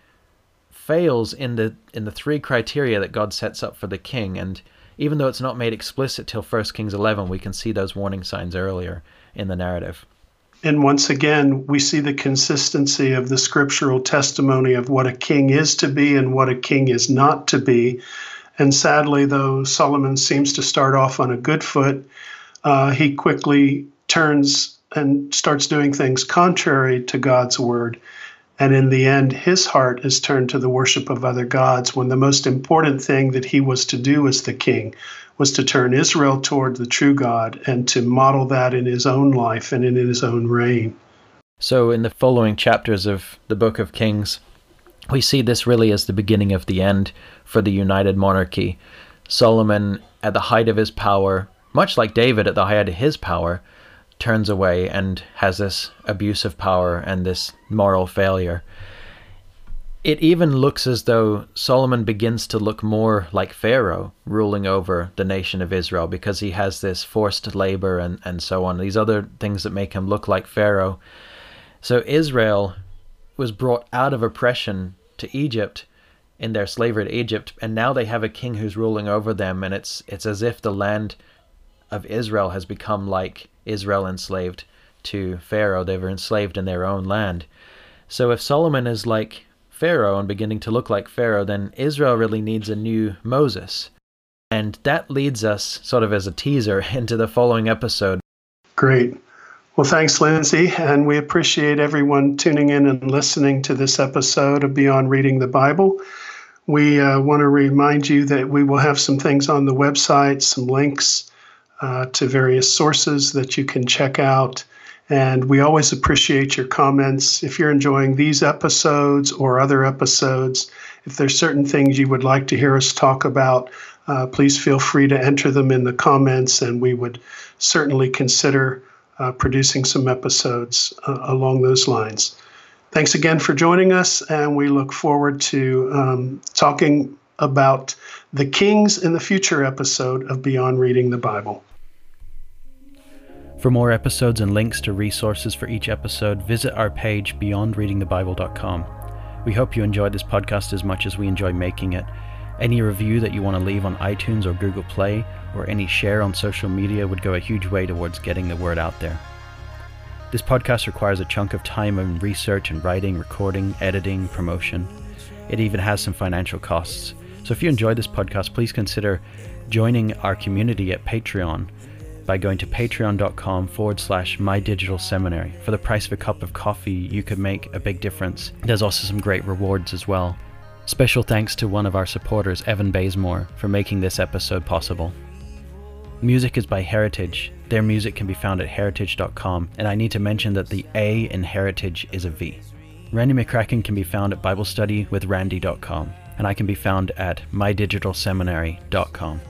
fails 0.72 1.32
in 1.32 1.54
the 1.54 1.76
in 1.94 2.04
the 2.04 2.10
three 2.10 2.40
criteria 2.40 2.98
that 2.98 3.12
God 3.12 3.32
sets 3.32 3.62
up 3.62 3.76
for 3.76 3.86
the 3.86 3.96
king 3.96 4.36
and 4.36 4.60
even 4.98 5.18
though 5.18 5.28
it's 5.28 5.40
not 5.40 5.56
made 5.56 5.72
explicit 5.72 6.26
till 6.26 6.42
1 6.42 6.64
Kings 6.74 6.92
11 6.92 7.28
we 7.28 7.38
can 7.38 7.52
see 7.52 7.70
those 7.70 7.94
warning 7.94 8.24
signs 8.24 8.56
earlier 8.56 9.04
in 9.34 9.48
the 9.48 9.56
narrative 9.56 10.04
And 10.62 10.82
once 10.82 11.08
again, 11.08 11.66
we 11.66 11.78
see 11.78 12.00
the 12.00 12.12
consistency 12.12 13.12
of 13.12 13.28
the 13.28 13.38
scriptural 13.38 14.00
testimony 14.00 14.74
of 14.74 14.90
what 14.90 15.06
a 15.06 15.12
king 15.12 15.50
is 15.50 15.76
to 15.76 15.88
be 15.88 16.16
and 16.16 16.34
what 16.34 16.50
a 16.50 16.54
king 16.54 16.88
is 16.88 17.08
not 17.08 17.48
to 17.48 17.58
be. 17.58 18.02
And 18.58 18.74
sadly, 18.74 19.24
though 19.24 19.64
Solomon 19.64 20.18
seems 20.18 20.52
to 20.54 20.62
start 20.62 20.94
off 20.94 21.18
on 21.18 21.30
a 21.30 21.36
good 21.36 21.64
foot, 21.64 22.06
uh, 22.62 22.90
he 22.90 23.14
quickly 23.14 23.86
turns 24.06 24.76
and 24.94 25.32
starts 25.34 25.66
doing 25.66 25.92
things 25.94 26.24
contrary 26.24 27.02
to 27.04 27.16
God's 27.16 27.58
word. 27.58 27.98
And 28.58 28.74
in 28.74 28.90
the 28.90 29.06
end, 29.06 29.32
his 29.32 29.64
heart 29.64 30.04
is 30.04 30.20
turned 30.20 30.50
to 30.50 30.58
the 30.58 30.68
worship 30.68 31.08
of 31.08 31.24
other 31.24 31.46
gods 31.46 31.96
when 31.96 32.08
the 32.08 32.16
most 32.16 32.46
important 32.46 33.00
thing 33.02 33.30
that 33.30 33.46
he 33.46 33.62
was 33.62 33.86
to 33.86 33.96
do 33.96 34.28
as 34.28 34.42
the 34.42 34.52
king 34.52 34.94
was 35.40 35.52
to 35.52 35.64
turn 35.64 35.94
Israel 35.94 36.38
toward 36.38 36.76
the 36.76 36.84
true 36.84 37.14
God 37.14 37.62
and 37.66 37.88
to 37.88 38.02
model 38.02 38.44
that 38.48 38.74
in 38.74 38.84
his 38.84 39.06
own 39.06 39.30
life 39.30 39.72
and 39.72 39.86
in 39.86 39.96
his 39.96 40.22
own 40.22 40.46
reign. 40.46 40.94
So, 41.58 41.90
in 41.90 42.02
the 42.02 42.10
following 42.10 42.56
chapters 42.56 43.06
of 43.06 43.38
the 43.48 43.56
book 43.56 43.78
of 43.78 43.92
Kings, 43.92 44.40
we 45.10 45.22
see 45.22 45.40
this 45.40 45.66
really 45.66 45.92
as 45.92 46.04
the 46.04 46.12
beginning 46.12 46.52
of 46.52 46.66
the 46.66 46.82
end 46.82 47.12
for 47.42 47.62
the 47.62 47.72
united 47.72 48.18
monarchy. 48.18 48.78
Solomon, 49.28 50.02
at 50.22 50.34
the 50.34 50.40
height 50.40 50.68
of 50.68 50.76
his 50.76 50.90
power, 50.90 51.48
much 51.72 51.96
like 51.96 52.12
David 52.12 52.46
at 52.46 52.54
the 52.54 52.66
height 52.66 52.90
of 52.90 52.96
his 52.96 53.16
power, 53.16 53.62
turns 54.18 54.50
away 54.50 54.90
and 54.90 55.22
has 55.36 55.56
this 55.56 55.90
abuse 56.04 56.44
of 56.44 56.58
power 56.58 56.98
and 56.98 57.24
this 57.24 57.52
moral 57.70 58.06
failure. 58.06 58.62
It 60.02 60.20
even 60.20 60.56
looks 60.56 60.86
as 60.86 61.02
though 61.02 61.44
Solomon 61.54 62.04
begins 62.04 62.46
to 62.48 62.58
look 62.58 62.82
more 62.82 63.28
like 63.32 63.52
Pharaoh 63.52 64.14
ruling 64.24 64.66
over 64.66 65.12
the 65.16 65.26
nation 65.26 65.60
of 65.60 65.74
Israel 65.74 66.06
because 66.06 66.40
he 66.40 66.52
has 66.52 66.80
this 66.80 67.04
forced 67.04 67.54
labor 67.54 67.98
and, 67.98 68.18
and 68.24 68.42
so 68.42 68.64
on, 68.64 68.78
these 68.78 68.96
other 68.96 69.28
things 69.38 69.62
that 69.62 69.74
make 69.74 69.92
him 69.92 70.08
look 70.08 70.26
like 70.26 70.46
Pharaoh. 70.46 70.98
So 71.82 72.02
Israel 72.06 72.76
was 73.36 73.52
brought 73.52 73.86
out 73.92 74.14
of 74.14 74.22
oppression 74.22 74.94
to 75.18 75.36
Egypt 75.36 75.84
in 76.38 76.54
their 76.54 76.66
slavery 76.66 77.04
to 77.04 77.14
Egypt, 77.14 77.52
and 77.60 77.74
now 77.74 77.92
they 77.92 78.06
have 78.06 78.24
a 78.24 78.28
king 78.30 78.54
who's 78.54 78.78
ruling 78.78 79.06
over 79.06 79.34
them, 79.34 79.62
and 79.62 79.74
it's 79.74 80.02
it's 80.06 80.24
as 80.24 80.40
if 80.40 80.62
the 80.62 80.72
land 80.72 81.16
of 81.90 82.06
Israel 82.06 82.50
has 82.50 82.64
become 82.64 83.06
like 83.06 83.48
Israel 83.66 84.06
enslaved 84.06 84.64
to 85.02 85.36
Pharaoh. 85.38 85.84
They 85.84 85.98
were 85.98 86.08
enslaved 86.08 86.56
in 86.56 86.64
their 86.64 86.86
own 86.86 87.04
land. 87.04 87.44
So 88.08 88.30
if 88.30 88.40
Solomon 88.40 88.86
is 88.86 89.06
like 89.06 89.44
Pharaoh 89.80 90.18
and 90.18 90.28
beginning 90.28 90.60
to 90.60 90.70
look 90.70 90.90
like 90.90 91.08
Pharaoh, 91.08 91.42
then 91.42 91.72
Israel 91.74 92.14
really 92.14 92.42
needs 92.42 92.68
a 92.68 92.76
new 92.76 93.16
Moses. 93.22 93.88
And 94.50 94.78
that 94.82 95.10
leads 95.10 95.42
us, 95.42 95.80
sort 95.82 96.02
of 96.02 96.12
as 96.12 96.26
a 96.26 96.32
teaser, 96.32 96.84
into 96.92 97.16
the 97.16 97.26
following 97.26 97.66
episode. 97.66 98.20
Great. 98.76 99.16
Well, 99.76 99.86
thanks, 99.86 100.20
Lindsay. 100.20 100.70
And 100.76 101.06
we 101.06 101.16
appreciate 101.16 101.78
everyone 101.78 102.36
tuning 102.36 102.68
in 102.68 102.86
and 102.86 103.10
listening 103.10 103.62
to 103.62 103.74
this 103.74 103.98
episode 103.98 104.64
of 104.64 104.74
Beyond 104.74 105.08
Reading 105.08 105.38
the 105.38 105.46
Bible. 105.46 105.98
We 106.66 107.00
uh, 107.00 107.18
want 107.20 107.40
to 107.40 107.48
remind 107.48 108.06
you 108.06 108.26
that 108.26 108.50
we 108.50 108.62
will 108.62 108.76
have 108.76 109.00
some 109.00 109.18
things 109.18 109.48
on 109.48 109.64
the 109.64 109.74
website, 109.74 110.42
some 110.42 110.66
links 110.66 111.30
uh, 111.80 112.04
to 112.04 112.26
various 112.26 112.70
sources 112.70 113.32
that 113.32 113.56
you 113.56 113.64
can 113.64 113.86
check 113.86 114.18
out. 114.18 114.62
And 115.10 115.46
we 115.46 115.58
always 115.58 115.90
appreciate 115.92 116.56
your 116.56 116.66
comments. 116.66 117.42
If 117.42 117.58
you're 117.58 117.72
enjoying 117.72 118.14
these 118.14 118.44
episodes 118.44 119.32
or 119.32 119.58
other 119.58 119.84
episodes, 119.84 120.70
if 121.04 121.16
there's 121.16 121.36
certain 121.36 121.66
things 121.66 121.98
you 121.98 122.08
would 122.08 122.22
like 122.22 122.46
to 122.48 122.56
hear 122.56 122.76
us 122.76 122.92
talk 122.92 123.24
about, 123.24 123.70
uh, 124.06 124.28
please 124.28 124.56
feel 124.56 124.78
free 124.78 125.08
to 125.08 125.20
enter 125.20 125.50
them 125.50 125.72
in 125.72 125.84
the 125.84 125.92
comments, 125.92 126.62
and 126.62 126.80
we 126.80 126.94
would 126.94 127.20
certainly 127.58 128.08
consider 128.08 128.82
uh, 129.18 129.32
producing 129.32 129.84
some 129.84 130.06
episodes 130.08 130.94
uh, 131.06 131.18
along 131.22 131.62
those 131.62 131.88
lines. 131.88 132.36
Thanks 132.92 133.14
again 133.14 133.38
for 133.38 133.52
joining 133.52 133.92
us, 133.92 134.22
and 134.30 134.56
we 134.56 134.68
look 134.68 134.92
forward 134.92 135.40
to 135.42 135.90
um, 135.92 136.40
talking 136.54 137.16
about 137.38 137.94
the 138.32 138.46
kings 138.46 138.98
in 138.98 139.12
the 139.12 139.20
future 139.20 139.64
episode 139.64 140.30
of 140.30 140.42
Beyond 140.42 140.78
Reading 140.78 141.10
the 141.10 141.18
Bible. 141.18 141.64
For 143.60 143.70
more 143.70 143.92
episodes 143.92 144.40
and 144.40 144.54
links 144.54 144.80
to 144.80 144.94
resources 144.94 145.54
for 145.54 145.68
each 145.68 145.90
episode, 145.90 146.40
visit 146.40 146.72
our 146.72 146.88
page 146.88 147.38
beyondreadingthebible.com. 147.38 148.86
We 149.44 149.52
hope 149.52 149.76
you 149.76 149.82
enjoyed 149.82 150.14
this 150.14 150.22
podcast 150.22 150.72
as 150.72 150.82
much 150.82 151.04
as 151.04 151.18
we 151.18 151.28
enjoy 151.28 151.52
making 151.52 151.92
it. 151.92 152.06
Any 152.58 152.80
review 152.80 153.20
that 153.20 153.34
you 153.34 153.42
want 153.42 153.58
to 153.58 153.62
leave 153.62 153.84
on 153.84 153.98
iTunes 153.98 154.46
or 154.46 154.54
Google 154.54 154.84
Play, 154.84 155.26
or 155.54 155.68
any 155.68 155.86
share 155.86 156.22
on 156.22 156.32
social 156.32 156.70
media 156.70 157.06
would 157.06 157.20
go 157.20 157.34
a 157.34 157.38
huge 157.38 157.66
way 157.66 157.84
towards 157.84 158.18
getting 158.18 158.48
the 158.48 158.56
word 158.56 158.78
out 158.78 158.98
there. 158.98 159.20
This 160.32 160.40
podcast 160.40 160.86
requires 160.86 161.20
a 161.20 161.26
chunk 161.26 161.52
of 161.52 161.62
time 161.62 161.98
and 161.98 162.22
research 162.22 162.70
and 162.70 162.82
writing, 162.82 163.18
recording, 163.18 163.74
editing, 163.82 164.26
promotion. 164.28 164.88
It 165.50 165.60
even 165.60 165.80
has 165.80 166.00
some 166.00 166.14
financial 166.14 166.58
costs. 166.58 167.12
So 167.44 167.52
if 167.52 167.62
you 167.62 167.68
enjoyed 167.68 167.98
this 167.98 168.06
podcast, 168.06 168.54
please 168.54 168.72
consider 168.72 169.20
joining 169.68 170.14
our 170.14 170.34
community 170.34 170.92
at 170.92 171.04
Patreon 171.04 171.68
by 172.30 172.38
going 172.38 172.58
to 172.58 172.64
patreon.com 172.64 173.66
forward 173.66 173.98
slash 173.98 174.38
my 174.38 174.60
digital 174.60 174.98
seminary. 174.98 175.52
For 175.64 175.72
the 175.72 175.78
price 175.78 176.06
of 176.06 176.12
a 176.12 176.16
cup 176.16 176.44
of 176.44 176.52
coffee, 176.52 176.92
you 176.92 177.24
could 177.24 177.40
make 177.40 177.74
a 177.74 177.80
big 177.80 178.00
difference. 178.00 178.52
There's 178.62 178.82
also 178.82 179.04
some 179.04 179.18
great 179.18 179.44
rewards 179.44 179.92
as 179.92 180.06
well. 180.06 180.38
Special 180.86 181.24
thanks 181.24 181.56
to 181.56 181.66
one 181.66 181.86
of 181.86 181.96
our 181.96 182.06
supporters, 182.06 182.62
Evan 182.68 182.92
Bazemore, 182.92 183.48
for 183.56 183.66
making 183.66 183.98
this 183.98 184.20
episode 184.20 184.64
possible. 184.64 185.12
Music 186.22 186.56
is 186.56 186.66
by 186.66 186.82
Heritage. 186.82 187.50
Their 187.68 187.82
music 187.82 188.14
can 188.14 188.28
be 188.28 188.34
found 188.34 188.60
at 188.60 188.68
heritage.com, 188.68 189.68
and 189.76 189.88
I 189.88 189.96
need 189.96 190.12
to 190.12 190.20
mention 190.20 190.52
that 190.52 190.68
the 190.68 190.86
A 190.94 191.22
in 191.32 191.42
Heritage 191.42 192.06
is 192.12 192.26
a 192.26 192.30
V. 192.30 192.60
Randy 193.10 193.34
McCracken 193.34 193.82
can 193.82 193.96
be 193.96 194.04
found 194.04 194.32
at 194.32 194.40
BibleStudyWithRandy.com, 194.40 196.12
and 196.38 196.46
I 196.46 196.54
can 196.54 196.66
be 196.66 196.76
found 196.76 197.10
at 197.16 197.42
mydigitalseminary.com. 197.52 199.40